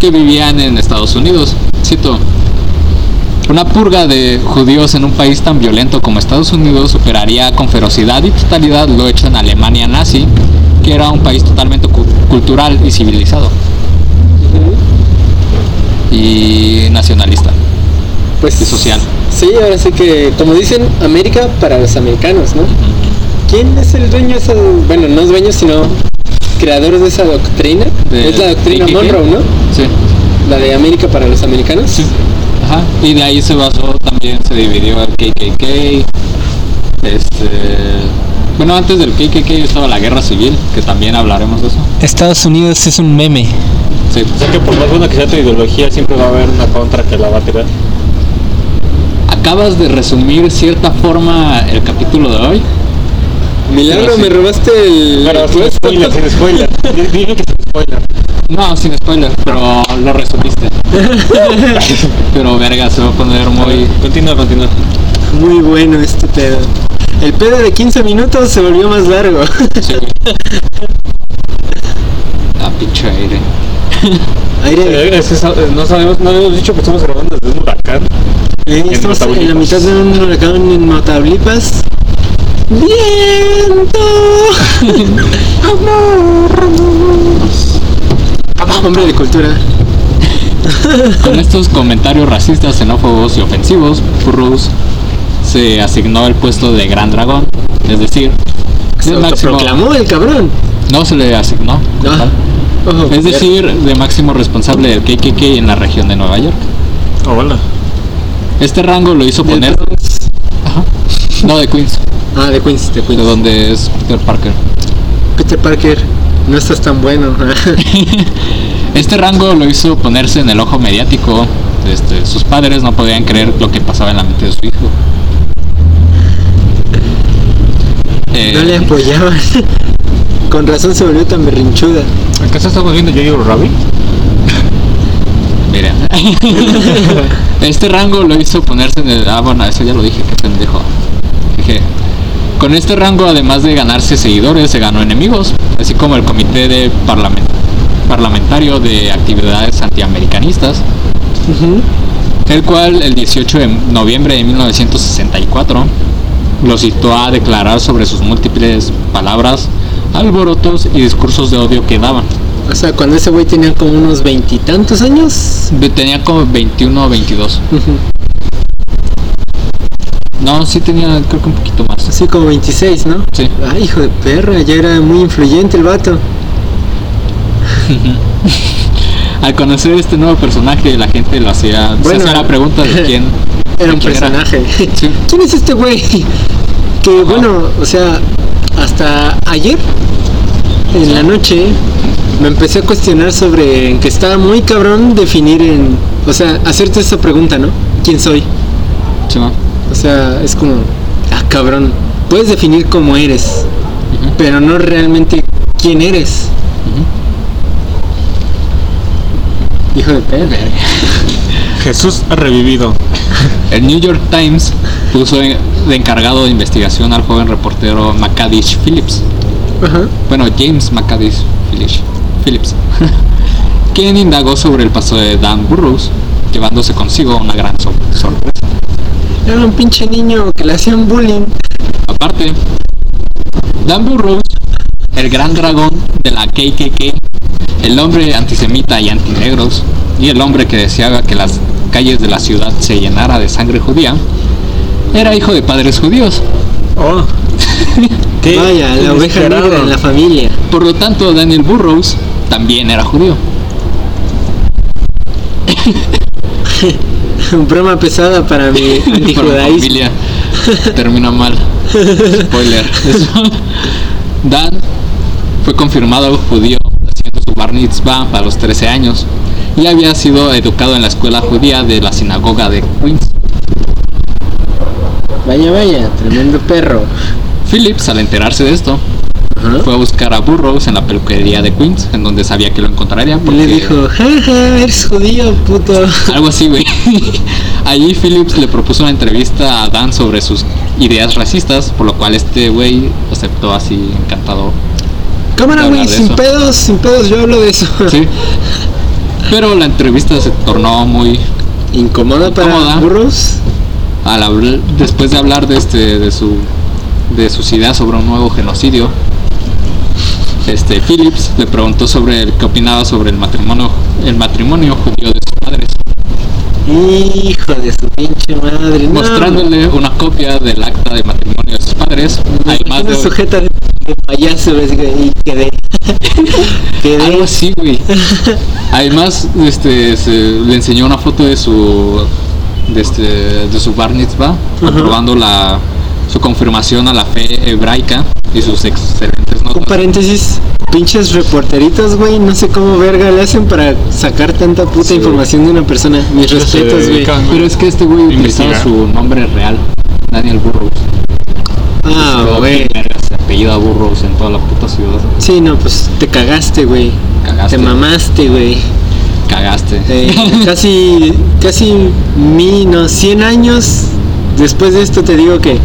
que 0.00 0.10
vivían 0.10 0.60
en 0.60 0.78
Estados 0.78 1.14
Unidos. 1.14 1.54
Cito, 1.84 2.18
una 3.50 3.64
purga 3.64 4.06
de 4.06 4.40
judíos 4.44 4.94
en 4.94 5.04
un 5.04 5.10
país 5.12 5.40
tan 5.42 5.58
violento 5.58 6.00
como 6.00 6.18
Estados 6.18 6.52
Unidos 6.52 6.92
superaría 6.92 7.50
con 7.52 7.68
ferocidad 7.68 8.22
y 8.24 8.30
totalidad 8.30 8.88
lo 8.88 9.08
hecho 9.08 9.26
en 9.26 9.36
Alemania 9.36 9.86
nazi, 9.88 10.26
que 10.84 10.94
era 10.94 11.10
un 11.10 11.20
país 11.20 11.42
totalmente 11.44 11.88
cu- 11.88 12.06
cultural 12.28 12.78
y 12.84 12.90
civilizado. 12.90 13.50
Y 16.10 16.88
nacionalista. 16.90 17.50
Pues 18.40 18.60
Y 18.60 18.64
social. 18.64 18.98
Sí, 19.36 19.48
ahora 19.62 19.78
sí 19.78 19.90
que, 19.92 20.32
como 20.38 20.54
dicen, 20.54 20.82
América 21.04 21.48
para 21.60 21.78
los 21.78 21.94
americanos, 21.96 22.54
¿no? 22.56 22.62
¿Quién 23.50 23.76
es 23.78 23.94
el 23.94 24.10
dueño 24.10 24.28
de 24.28 24.36
esa, 24.38 24.54
bueno, 24.86 25.08
no 25.08 25.20
es 25.22 25.28
dueño, 25.28 25.52
sino 25.52 25.82
creador 26.58 26.98
de 26.98 27.08
esa 27.08 27.24
doctrina? 27.24 27.86
De- 28.10 28.28
es 28.28 28.38
la 28.38 28.48
doctrina. 28.48 28.86
Monroe, 28.92 29.26
¿no? 29.26 29.38
Sí. 29.74 29.82
La 30.48 30.56
de 30.58 30.74
América 30.74 31.06
para 31.08 31.26
los 31.26 31.42
americanos. 31.42 31.90
Ajá. 32.70 32.82
Y 33.02 33.14
de 33.14 33.22
ahí 33.22 33.42
se 33.42 33.54
basó 33.54 33.94
también, 34.04 34.38
se 34.46 34.54
dividió 34.54 34.96
el 35.02 35.08
KKK. 35.08 35.64
Este. 37.02 37.48
Bueno, 38.58 38.76
antes 38.76 38.98
del 38.98 39.12
KKK 39.12 39.50
estaba 39.64 39.88
la 39.88 39.98
guerra 39.98 40.20
civil, 40.22 40.56
que 40.74 40.82
también 40.82 41.14
hablaremos 41.16 41.62
de 41.62 41.68
eso. 41.68 41.76
Estados 42.02 42.44
Unidos 42.44 42.86
es 42.86 42.98
un 42.98 43.16
meme. 43.16 43.46
Sí. 44.14 44.22
O 44.22 44.38
sea 44.38 44.50
que 44.50 44.60
por 44.60 44.76
más 44.76 44.88
buena 44.90 45.08
que 45.08 45.16
sea 45.16 45.26
tu 45.26 45.36
ideología, 45.36 45.90
siempre 45.90 46.16
va 46.16 46.24
a 46.24 46.28
haber 46.28 46.48
una 46.48 46.66
contra 46.66 47.02
que 47.02 47.16
la 47.16 47.28
va 47.30 47.38
a 47.38 47.40
tirar. 47.40 47.64
Acabas 49.28 49.78
de 49.78 49.88
resumir 49.88 50.50
cierta 50.50 50.90
forma 50.90 51.60
el 51.72 51.82
capítulo 51.82 52.28
de 52.30 52.46
hoy. 52.46 52.62
Milagro, 53.74 54.16
sí. 54.16 54.20
me 54.22 54.28
robaste 54.28 54.70
el 54.86 55.22
Pero 55.24 55.48
spoiler, 55.70 56.12
sin 56.12 56.30
spoiler. 56.30 56.68
Di- 56.94 57.18
Dime 57.18 57.36
que 57.36 57.44
sin 57.44 57.56
spoiler. 57.68 57.98
No, 58.50 58.76
sin 58.76 58.94
spoiler, 58.96 59.30
pero 59.44 59.82
lo 60.04 60.12
resumiste. 60.12 60.68
pero 62.34 62.58
verga, 62.58 62.90
se 62.90 63.00
va 63.00 63.08
a 63.08 63.12
poner 63.12 63.48
muy. 63.48 63.86
Continúa, 64.02 64.34
continúa. 64.36 64.66
Muy 65.40 65.60
bueno 65.62 65.98
este 66.00 66.26
pedo. 66.28 66.58
El 67.22 67.32
pedo 67.34 67.58
de 67.58 67.72
15 67.72 68.02
minutos 68.02 68.48
se 68.48 68.60
volvió 68.60 68.88
más 68.88 69.06
largo. 69.06 69.40
Sí. 69.80 69.94
Ah, 72.62 72.70
pinche 72.78 73.08
aire. 73.08 73.38
Aire, 74.66 74.82
Eh, 74.84 75.16
es- 75.18 75.32
es- 75.32 75.42
no 75.74 75.86
sabemos, 75.86 76.20
no 76.20 76.28
habíamos 76.28 76.54
dicho 76.54 76.74
que 76.74 76.80
estamos 76.80 77.02
grabando 77.02 77.34
desde 77.40 77.56
un 77.56 77.62
huracán. 77.62 78.02
eh, 78.66 78.82
en 78.84 78.92
estamos 78.92 79.18
en 79.22 79.48
la 79.48 79.54
mitad 79.54 79.78
de 79.78 79.88
un 80.02 80.20
huracán 80.20 80.56
en 80.56 80.86
Motaulipas. 80.86 81.82
¡Viento! 82.68 83.98
¡Amor! 85.64 86.50
Hombre 88.84 89.06
de 89.06 89.14
cultura. 89.14 89.48
Con 91.24 91.38
estos 91.38 91.68
comentarios 91.68 92.28
racistas, 92.28 92.76
xenófobos 92.76 93.36
y 93.38 93.40
ofensivos, 93.40 94.02
Purrus 94.24 94.68
se 95.44 95.80
asignó 95.80 96.26
el 96.26 96.34
puesto 96.34 96.72
de 96.72 96.86
Gran 96.86 97.10
Dragón, 97.10 97.46
es 97.88 97.98
decir, 97.98 98.30
Se 98.98 99.12
de 99.14 99.18
máximo, 99.20 99.52
autoproclamó 99.52 99.94
el 99.94 100.04
cabrón. 100.06 100.50
no 100.92 101.04
se 101.04 101.16
le 101.16 101.34
asignó, 101.34 101.78
Ah. 102.06 102.26
es 103.10 103.24
decir, 103.24 103.66
de 103.72 103.94
máximo 103.94 104.32
responsable 104.34 104.88
del 104.88 105.02
KKK 105.02 105.56
en 105.58 105.66
la 105.66 105.74
región 105.76 106.08
de 106.08 106.16
Nueva 106.16 106.38
York. 106.38 106.56
Hola. 107.26 107.56
Este 108.60 108.82
rango 108.82 109.14
lo 109.14 109.24
hizo 109.24 109.44
poner. 109.44 109.74
Ajá. 110.66 110.84
no 111.44 111.56
de 111.58 111.66
Queens, 111.66 111.98
Ah, 112.36 112.50
de 112.50 112.60
Queens, 112.60 112.92
de 112.94 113.00
de 113.00 113.06
Queens. 113.06 113.24
donde 113.24 113.72
es 113.72 113.90
Peter 114.00 114.18
Parker. 114.18 114.52
Peter 115.36 115.58
Parker, 115.58 115.98
no 116.50 116.58
estás 116.58 116.80
tan 116.80 117.00
bueno. 117.00 117.34
Este 118.94 119.16
rango 119.16 119.54
lo 119.54 119.66
hizo 119.66 119.96
ponerse 119.96 120.40
en 120.40 120.50
el 120.50 120.58
ojo 120.58 120.78
mediático. 120.78 121.46
Este, 121.88 122.26
sus 122.26 122.42
padres 122.42 122.82
no 122.82 122.92
podían 122.92 123.24
creer 123.24 123.54
lo 123.58 123.70
que 123.70 123.80
pasaba 123.80 124.10
en 124.10 124.16
la 124.16 124.24
mente 124.24 124.46
de 124.46 124.52
su 124.52 124.66
hijo. 124.66 124.90
Eh, 128.34 128.52
no 128.52 128.62
le 128.62 128.76
apoyaban. 128.76 129.38
Con 130.50 130.66
razón 130.66 130.94
se 130.94 131.04
volvió 131.04 131.24
tan 131.24 131.46
berrinchuda. 131.46 132.02
¿Acaso 132.44 132.68
estamos 132.68 132.92
viendo 132.92 133.12
Jojo 133.12 133.44
Rabbit? 133.44 133.70
Mira. 135.72 135.94
este 137.62 137.88
rango 137.88 138.24
lo 138.24 138.40
hizo 138.40 138.60
ponerse 138.60 139.00
en 139.00 139.08
el. 139.08 139.28
Ah, 139.28 139.40
bueno, 139.40 139.64
eso 139.64 139.84
ya 139.84 139.94
lo 139.94 140.02
dije, 140.02 140.20
qué 140.28 140.34
pendejo. 140.42 140.82
Dije. 141.56 141.80
Con 142.60 142.74
este 142.74 142.94
rango, 142.94 143.24
además 143.26 143.62
de 143.62 143.74
ganarse 143.74 144.16
seguidores, 144.18 144.70
se 144.70 144.78
ganó 144.78 145.00
enemigos, 145.00 145.54
así 145.78 145.94
como 145.94 146.14
el 146.16 146.22
Comité 146.24 146.68
de 146.68 146.90
Parlament- 147.06 147.48
Parlamentario 148.06 148.78
de 148.80 149.10
Actividades 149.12 149.80
Antiamericanistas, 149.80 150.82
el 152.50 152.62
cual 152.62 153.00
el 153.02 153.14
18 153.14 153.58
de 153.60 153.66
noviembre 153.92 154.34
de 154.34 154.44
1964 154.44 155.84
lo 156.66 156.76
citó 156.76 157.16
a 157.16 157.30
declarar 157.30 157.80
sobre 157.80 158.04
sus 158.04 158.20
múltiples 158.20 158.92
palabras, 159.12 159.66
alborotos 160.12 160.86
y 160.94 161.00
discursos 161.00 161.50
de 161.50 161.56
odio 161.56 161.86
que 161.86 161.98
daban. 161.98 162.24
O 162.70 162.74
sea, 162.74 162.92
cuando 162.92 163.16
ese 163.16 163.30
güey 163.30 163.46
tenía 163.46 163.72
como 163.74 163.92
unos 163.92 164.22
veintitantos 164.22 165.00
años. 165.00 165.70
Tenía 165.94 166.22
como 166.22 166.44
21 166.46 167.04
o 167.06 167.08
22. 167.08 167.60
Ujú. 167.72 167.80
No, 170.44 170.64
sí 170.64 170.80
tenía 170.80 171.20
creo 171.28 171.42
que 171.42 171.48
un 171.48 171.54
poquito 171.54 171.84
más. 171.84 172.08
Así 172.08 172.26
como 172.26 172.46
26, 172.46 173.06
¿no? 173.06 173.24
Sí. 173.32 173.48
Ay, 173.70 173.84
hijo 173.84 174.00
de 174.00 174.08
perra, 174.08 174.60
ya 174.62 174.74
era 174.74 175.00
muy 175.00 175.20
influyente 175.20 175.76
el 175.76 175.84
vato. 175.84 176.18
Al 179.42 179.54
conocer 179.54 179.94
este 179.94 180.16
nuevo 180.16 180.36
personaje, 180.36 180.96
la 180.98 181.08
gente 181.08 181.40
lo 181.40 181.50
hacía, 181.50 181.96
se 181.96 182.02
Bueno, 182.02 182.24
hacía 182.24 182.32
la 182.34 182.46
pregunta 182.46 182.82
de 182.82 183.02
quién 183.02 183.24
Era 183.78 183.94
un 183.94 183.98
quién 183.98 184.12
personaje. 184.12 184.62
Sí. 184.94 185.10
¿Quién 185.28 185.42
es 185.42 185.54
este 185.54 185.72
güey? 185.72 186.02
Que 187.02 187.22
bueno, 187.22 187.62
o 187.80 187.86
sea, 187.86 188.20
hasta 188.78 189.38
ayer 189.46 189.78
en 190.94 191.14
la 191.14 191.22
noche 191.22 191.64
me 192.42 192.48
empecé 192.48 192.80
a 192.80 192.82
cuestionar 192.82 193.32
sobre 193.32 193.98
que 194.00 194.08
estaba 194.08 194.36
muy 194.36 194.60
cabrón 194.60 195.14
definir 195.14 195.62
en, 195.62 195.96
o 196.26 196.32
sea, 196.34 196.60
hacerte 196.66 197.00
esa 197.00 197.16
pregunta, 197.16 197.56
¿no? 197.56 197.68
¿Quién 198.04 198.20
soy? 198.20 198.42
Sí, 199.28 199.38
¿no? 199.38 199.50
O 199.90 199.94
sea, 199.94 200.40
es 200.42 200.54
como, 200.54 200.74
ah, 201.32 201.42
cabrón, 201.48 201.92
puedes 202.28 202.48
definir 202.48 202.86
cómo 202.86 203.16
eres, 203.16 203.66
pero 204.38 204.60
no 204.60 204.78
realmente 204.78 205.42
quién 205.80 206.00
eres. 206.02 206.46
Hijo 209.96 210.12
de 210.12 210.20
perra. 210.20 210.56
Jesús 211.82 212.22
ha 212.30 212.36
revivido. 212.36 212.94
El 213.70 213.86
New 213.86 213.98
York 214.00 214.20
Times 214.30 214.72
puso 215.12 215.36
de 215.38 215.56
encargado 215.90 216.44
de 216.44 216.50
investigación 216.50 217.12
al 217.12 217.22
joven 217.22 217.48
reportero 217.48 218.12
Macadish 218.14 218.78
Phillips. 218.84 219.22
Ajá. 219.82 220.02
Bueno, 220.28 220.46
James 220.58 220.92
Macadish 220.92 221.38
Phillips. 221.70 222.00
Phillips. 222.44 222.74
quien 223.94 224.16
indagó 224.16 224.56
sobre 224.56 224.84
el 224.84 224.90
paso 224.90 225.16
de 225.16 225.36
Dan 225.36 225.66
Burroughs, 225.68 226.10
llevándose 226.52 226.92
consigo 226.94 227.36
una 227.36 227.54
gran 227.54 227.78
sor- 227.80 227.92
sorpresa. 227.94 227.99
Era 229.46 229.64
un 229.64 229.72
pinche 229.72 230.06
niño 230.06 230.52
que 230.52 230.64
le 230.64 230.74
hacían 230.74 231.08
bullying. 231.08 231.44
Aparte, 232.06 232.52
Dan 233.86 234.04
Burroughs, 234.04 234.42
el 235.16 235.30
gran 235.30 235.54
dragón 235.54 235.90
de 236.22 236.30
la 236.30 236.46
KKK, 236.46 237.14
el 237.82 237.98
hombre 237.98 238.34
antisemita 238.34 239.00
y 239.00 239.08
antinegros, 239.08 239.82
y 240.20 240.28
el 240.28 240.40
hombre 240.40 240.66
que 240.66 240.76
deseaba 240.76 241.22
que 241.22 241.34
las 241.34 241.58
calles 241.90 242.20
de 242.20 242.28
la 242.28 242.38
ciudad 242.38 242.72
se 242.78 243.00
llenara 243.00 243.38
de 243.38 243.48
sangre 243.48 243.80
judía, 243.80 244.14
era 245.14 245.34
hijo 245.34 245.52
de 245.52 245.62
padres 245.62 245.98
judíos. 245.98 246.42
Oh, 246.96 247.24
¿Qué? 248.42 248.56
Vaya, 248.56 248.94
la 248.96 249.14
oveja 249.14 249.48
negra 249.48 249.78
en 249.78 249.90
la 249.90 249.98
familia. 249.98 250.50
Por 250.70 250.84
lo 250.84 250.94
tanto, 250.94 251.32
Daniel 251.32 251.62
Burroughs 251.62 252.16
también 252.48 252.90
era 252.90 253.04
judío. 253.04 253.34
Broma 257.68 257.98
pesada 257.98 258.46
para 258.46 258.70
mi 258.70 259.00
antijudaísmo. 259.06 259.78
familia 259.78 260.10
termina 260.94 261.30
mal. 261.30 261.54
Spoiler. 261.88 262.84
Dan 264.44 264.70
fue 265.64 265.74
confirmado 265.74 266.38
judío 266.48 266.78
haciendo 267.08 267.40
su 267.44 267.52
bar 267.54 267.72
mitzvah 267.72 268.26
a 268.32 268.40
los 268.40 268.56
13 268.56 268.88
años 268.88 269.26
y 269.76 269.86
había 269.86 270.14
sido 270.14 270.52
educado 270.54 270.96
en 270.96 271.02
la 271.02 271.08
escuela 271.08 271.40
judía 271.40 271.82
de 271.82 272.00
la 272.00 272.12
sinagoga 272.12 272.68
de 272.68 272.82
Queens. 273.02 273.30
Vaya, 275.46 275.70
vaya, 275.70 276.08
tremendo 276.18 276.58
perro. 276.58 277.02
Phillips, 277.70 278.08
al 278.08 278.18
enterarse 278.18 278.64
de 278.64 278.72
esto, 278.72 278.98
fue 279.84 279.92
a 279.92 279.96
buscar 279.96 280.32
a 280.34 280.40
Burroughs 280.40 280.86
en 280.86 280.94
la 280.94 281.02
peluquería 281.06 281.60
de 281.62 281.72
Queens, 281.72 282.08
en 282.12 282.24
donde 282.24 282.44
sabía 282.44 282.72
que 282.72 282.80
lo 282.80 282.88
encontraría. 282.88 283.36
Y 283.36 283.38
Porque 283.38 283.58
le 283.58 283.66
dijo, 283.66 284.08
jaja, 284.08 284.78
eres 284.78 285.06
judío, 285.06 285.52
puto. 285.66 285.92
Algo 286.34 286.48
así, 286.48 286.68
güey. 286.68 286.84
Allí 287.84 288.14
Phillips 288.14 288.56
le 288.58 288.68
propuso 288.68 289.02
una 289.02 289.10
entrevista 289.10 289.82
a 289.84 289.88
Dan 289.88 290.12
sobre 290.12 290.40
sus 290.40 290.64
ideas 290.98 291.34
racistas, 291.34 291.90
por 291.96 292.06
lo 292.06 292.14
cual 292.14 292.34
este 292.34 292.68
güey 292.70 293.08
aceptó 293.32 293.72
así 293.74 294.10
encantado. 294.24 294.70
Cámara, 295.56 295.84
hablar 295.84 296.04
güey, 296.04 296.16
sin 296.16 296.26
eso. 296.26 296.36
pedos, 296.36 296.76
sin 296.76 296.98
pedos, 296.98 297.28
yo 297.28 297.40
hablo 297.40 297.60
de 297.60 297.70
eso. 297.70 297.86
Sí. 298.08 298.26
Pero 299.50 299.74
la 299.74 299.86
entrevista 299.86 300.40
se 300.40 300.50
tornó 300.64 301.04
muy 301.06 301.38
Incómoda 301.92 302.50
para 302.52 302.96
burros. 302.96 303.54
al 304.24 304.42
habl- 304.42 304.80
después 304.96 305.32
de 305.32 305.38
hablar 305.38 305.66
de 305.66 305.76
este 305.76 306.18
de 306.18 306.30
su 306.30 306.56
de 307.36 307.48
sus 307.50 307.72
ideas 307.72 307.96
sobre 307.96 308.16
un 308.18 308.26
nuevo 308.26 308.48
genocidio. 308.50 309.08
Este 310.72 311.00
Phillips 311.00 311.50
le 311.58 311.66
preguntó 311.66 312.06
sobre 312.06 312.42
el- 312.42 312.52
qué 312.54 312.64
opinaba 312.64 313.04
sobre 313.04 313.30
el 313.30 313.36
matrimonio 313.36 313.90
el 314.24 314.36
matrimonio 314.36 314.94
judío 314.96 315.32
de 315.32 315.38
sus 315.44 315.58
padres, 315.60 315.88
Hijo 316.88 317.74
de 317.74 317.92
su 317.92 318.08
pinche 318.16 318.56
madre. 318.56 319.06
no. 319.06 319.14
mostrándole 319.14 319.86
una 319.88 320.10
copia 320.12 320.58
del 320.58 320.82
acta 320.82 321.14
de 321.14 321.22
matrimonio 321.24 321.76
de 321.76 321.82
sus 321.82 321.94
padres, 321.94 322.40
además 322.66 323.04
de 323.06 323.16
sujeta 323.16 323.60
de, 323.60 323.68
de 324.06 324.14
payaso, 324.26 324.72
y 324.80 325.30
quedé. 325.44 325.70
quedé. 327.02 327.24
Algo 327.24 327.44
así, 327.44 327.72
güey. 327.76 327.98
Además, 328.92 329.48
este, 329.64 330.16
se- 330.16 330.60
le 330.66 330.74
enseñó 330.74 331.06
una 331.06 331.18
foto 331.18 331.44
de 331.44 331.56
su, 331.56 332.20
de 332.94 333.00
este, 333.00 333.22
de 333.22 333.80
su 333.80 333.94
bar 333.94 334.12
mitzvah, 334.14 334.54
comprobando 334.80 335.34
la, 335.34 335.78
su 336.32 336.40
confirmación 336.40 337.08
a 337.08 337.12
la 337.12 337.24
fe 337.24 337.70
hebraica 337.70 338.24
y 338.54 338.62
sus 338.62 338.84
excelentes 338.84 339.58
Un 339.60 339.64
notas. 339.64 339.84
paréntesis, 339.86 340.58
pinches 340.92 341.32
reporteritos, 341.32 342.16
güey, 342.16 342.38
no 342.38 342.54
sé 342.54 342.68
cómo 342.68 342.98
verga 342.98 343.30
le 343.30 343.42
hacen 343.42 343.66
para 343.66 343.94
sacar 344.10 344.52
tanta 344.52 344.84
puta 344.84 345.08
Sí. 345.08 345.14
información 345.16 345.64
de 345.64 345.70
una 345.72 345.82
persona. 345.82 346.20
Mis 346.34 346.50
respetos, 346.50 347.08
güey. 347.08 347.26
Pero 347.50 347.64
es 347.66 347.76
que 347.76 347.88
este 347.88 348.04
güey 348.04 348.24
utilizaba 348.26 348.80
su 348.82 349.06
nombre 349.08 349.46
real, 349.46 349.76
Daniel 350.30 350.58
Burroughs. 350.58 350.98
Ah, 352.04 352.44
güey. 352.58 352.86
Se 353.28 353.34
apellida 353.34 353.76
Burroughs 353.76 354.22
en 354.24 354.32
toda 354.36 354.50
la 354.50 354.58
puta 354.58 354.88
ciudad. 354.88 355.20
Sí, 355.38 355.60
no, 355.60 355.76
pues 355.76 356.08
te 356.18 356.26
cagaste, 356.26 356.84
güey. 356.84 357.12
Cagaste. 357.44 357.76
Te 357.76 357.82
mamaste, 357.82 358.48
güey. 358.48 358.78
Cagaste. 359.48 360.00
Eh, 360.08 360.34
casi, 360.64 361.32
casi 361.60 361.92
mi, 362.36 362.86
no, 362.86 363.08
100 363.08 363.42
años 363.42 364.04
después 364.56 364.94
de 364.94 365.02
esto 365.02 365.22
te 365.24 365.36
digo 365.36 365.58
que 365.58 365.78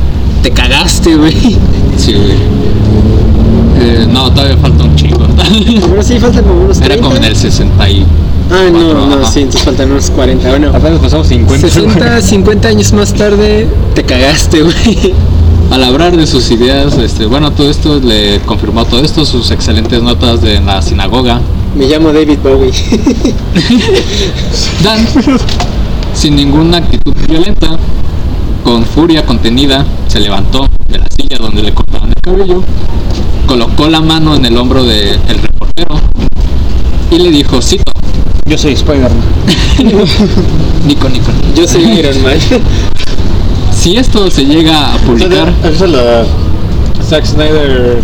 te 0.45 0.51
cagaste, 0.51 1.15
güey. 1.15 1.58
Sí, 1.97 2.13
güey. 2.13 2.38
Eh, 3.79 4.05
no, 4.08 4.31
todavía 4.31 4.55
falta 4.58 4.84
un 4.84 4.95
chingo. 4.95 5.25
Pero 5.89 6.03
sí, 6.03 6.19
faltan 6.19 6.43
como 6.43 6.65
unos 6.65 6.77
30. 6.77 6.93
Era 6.93 7.03
como 7.03 7.15
en 7.15 7.23
el 7.23 7.36
60 7.36 7.89
y... 7.89 8.05
Ah, 8.51 8.69
no, 8.71 9.08
no, 9.08 9.15
ajá. 9.15 9.31
sí, 9.31 9.39
entonces 9.39 9.63
faltan 9.63 9.91
unos 9.91 10.12
40. 10.12 10.47
Bueno, 10.47 10.69
Apenas 10.71 10.99
pasamos 10.99 11.25
50. 11.29 11.67
60, 11.67 12.21
50 12.21 12.67
años 12.67 12.93
más 12.93 13.12
tarde 13.15 13.67
te 13.95 14.03
cagaste, 14.03 14.62
güey. 14.62 15.15
Al 15.71 15.84
hablar 15.84 16.15
de 16.15 16.27
sus 16.27 16.51
ideas, 16.51 16.95
este, 16.99 17.25
bueno, 17.25 17.51
todo 17.51 17.71
esto 17.71 17.99
le 17.99 18.39
confirmó 18.41 18.86
todo 18.86 19.03
esto, 19.03 19.25
sus 19.25 19.49
excelentes 19.49 20.03
notas 20.03 20.43
de 20.43 20.62
la 20.62 20.79
sinagoga. 20.84 21.41
Me 21.75 21.88
llamo 21.88 22.13
David 22.13 22.38
Bowie. 22.43 22.71
Dan, 24.84 25.08
sin 26.13 26.36
ninguna 26.36 26.77
actitud 26.77 27.15
violenta, 27.27 27.79
con 28.65 28.84
furia 28.84 29.23
contenida, 29.23 29.86
se 30.08 30.19
levantó 30.19 30.67
de 30.89 30.97
la 30.97 31.06
silla 31.15 31.38
donde 31.38 31.62
le 31.62 31.71
cortaban 31.71 32.10
el 32.10 32.15
cabello, 32.19 32.63
colocó 33.45 33.88
la 33.88 34.01
mano 34.01 34.36
en 34.36 34.43
el 34.43 34.58
hombro 34.58 34.84
del 34.84 35.19
reportero 35.39 35.99
y 37.12 37.19
le 37.19 37.30
dijo, 37.30 37.62
cito, 37.62 37.91
Yo 38.45 38.58
soy 38.58 38.73
Spider-Man. 38.73 39.12
Nico, 40.88 41.08
Nico, 41.10 41.28
Yo 41.56 41.67
soy 41.67 41.84
Iron 41.84 42.23
Man. 42.23 42.39
si 43.71 43.97
esto 43.97 44.32
se 44.32 44.43
llega 44.45 44.95
a 44.95 44.97
publicar, 44.97 45.54
¿Has 45.63 45.69
visto 45.69 45.86
la 45.86 46.25
Zack 47.08 47.23
Snyder? 47.23 48.01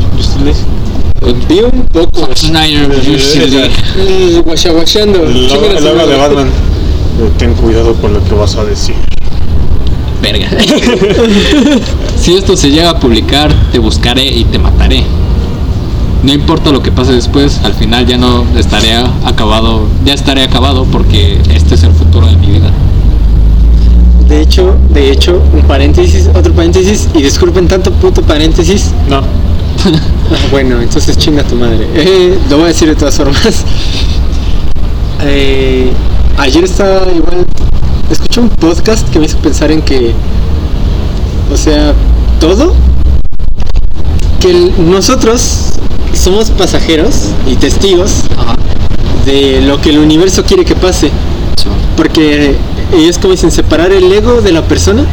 Vi 1.50 1.60
un 1.60 1.88
poco. 1.88 2.36
Snyder, 2.36 3.20
silly. 3.20 3.64
Eh, 3.98 4.42
Guachaguachando. 4.46 5.24
El 5.24 5.48
logo, 5.48 6.08
de. 6.08 6.18
Batman. 6.18 6.50
Ten 7.40 7.56
cuidado 7.56 7.96
con 7.96 8.14
lo 8.14 8.24
que 8.24 8.36
vas 8.36 8.56
a 8.58 8.64
decir. 8.64 8.96
Verga. 10.22 10.50
si 12.18 12.36
esto 12.36 12.56
se 12.56 12.70
llega 12.70 12.92
a 12.92 13.00
publicar, 13.00 13.52
te 13.72 13.80
buscaré 13.80 14.26
y 14.26 14.46
te 14.46 14.60
mataré. 14.60 15.04
No 16.24 16.32
importa 16.32 16.72
lo 16.72 16.84
que 16.84 16.92
pase 16.92 17.14
después, 17.14 17.60
al 17.64 17.74
final 17.74 18.06
ya 18.06 18.18
no 18.18 18.46
estaré 18.56 18.94
acabado, 19.26 19.88
ya 20.06 20.14
estaré 20.14 20.44
acabado 20.44 20.86
porque 20.86 21.42
este 21.50 21.74
es 21.74 21.84
el 21.84 21.94
futuro 21.94 22.28
de 22.28 22.36
mi 22.36 22.48
vida. 22.48 22.72
De 24.28 24.42
hecho, 24.42 24.76
de 24.94 25.12
hecho, 25.12 25.42
un 25.52 25.64
paréntesis, 25.64 26.30
otro 26.34 26.54
paréntesis, 26.54 27.10
y 27.16 27.24
disculpen 27.24 27.68
tanto 27.68 27.92
puto 27.92 28.22
paréntesis. 28.22 28.92
No. 29.10 29.22
Ah, 30.32 30.38
bueno, 30.50 30.80
entonces 30.80 31.18
chinga 31.18 31.44
tu 31.44 31.56
madre. 31.56 31.86
Eh, 31.96 32.40
lo 32.50 32.58
voy 32.58 32.66
a 32.66 32.68
decir 32.70 32.88
de 32.88 32.96
todas 32.96 33.18
formas. 33.18 33.66
Eh, 35.24 35.92
ayer 36.38 36.64
estaba 36.64 37.12
igual, 37.12 37.46
escuché 38.12 38.40
un 38.40 38.50
podcast 38.50 39.08
que 39.10 39.20
me 39.20 39.26
hizo 39.26 39.38
pensar 39.38 39.72
en 39.72 39.82
que, 39.82 40.14
o 41.52 41.58
sea, 41.58 41.94
todo, 42.40 42.74
que 44.40 44.50
el- 44.52 44.90
nosotros 44.92 45.74
somos 46.14 46.50
pasajeros 46.52 47.30
y 47.48 47.56
testigos 47.56 48.24
Ajá. 48.38 48.56
de 49.26 49.62
lo 49.62 49.80
que 49.82 49.90
el 49.92 50.00
universo 50.00 50.44
quiere 50.44 50.66
que 50.66 50.76
pase. 50.76 51.10
Porque 51.96 52.56
ellos 52.94 53.18
como 53.18 53.32
dicen, 53.34 53.52
separar 53.52 53.92
el 53.92 54.12
ego 54.12 54.42
de 54.42 54.52
la 54.52 54.64
persona, 54.64 55.06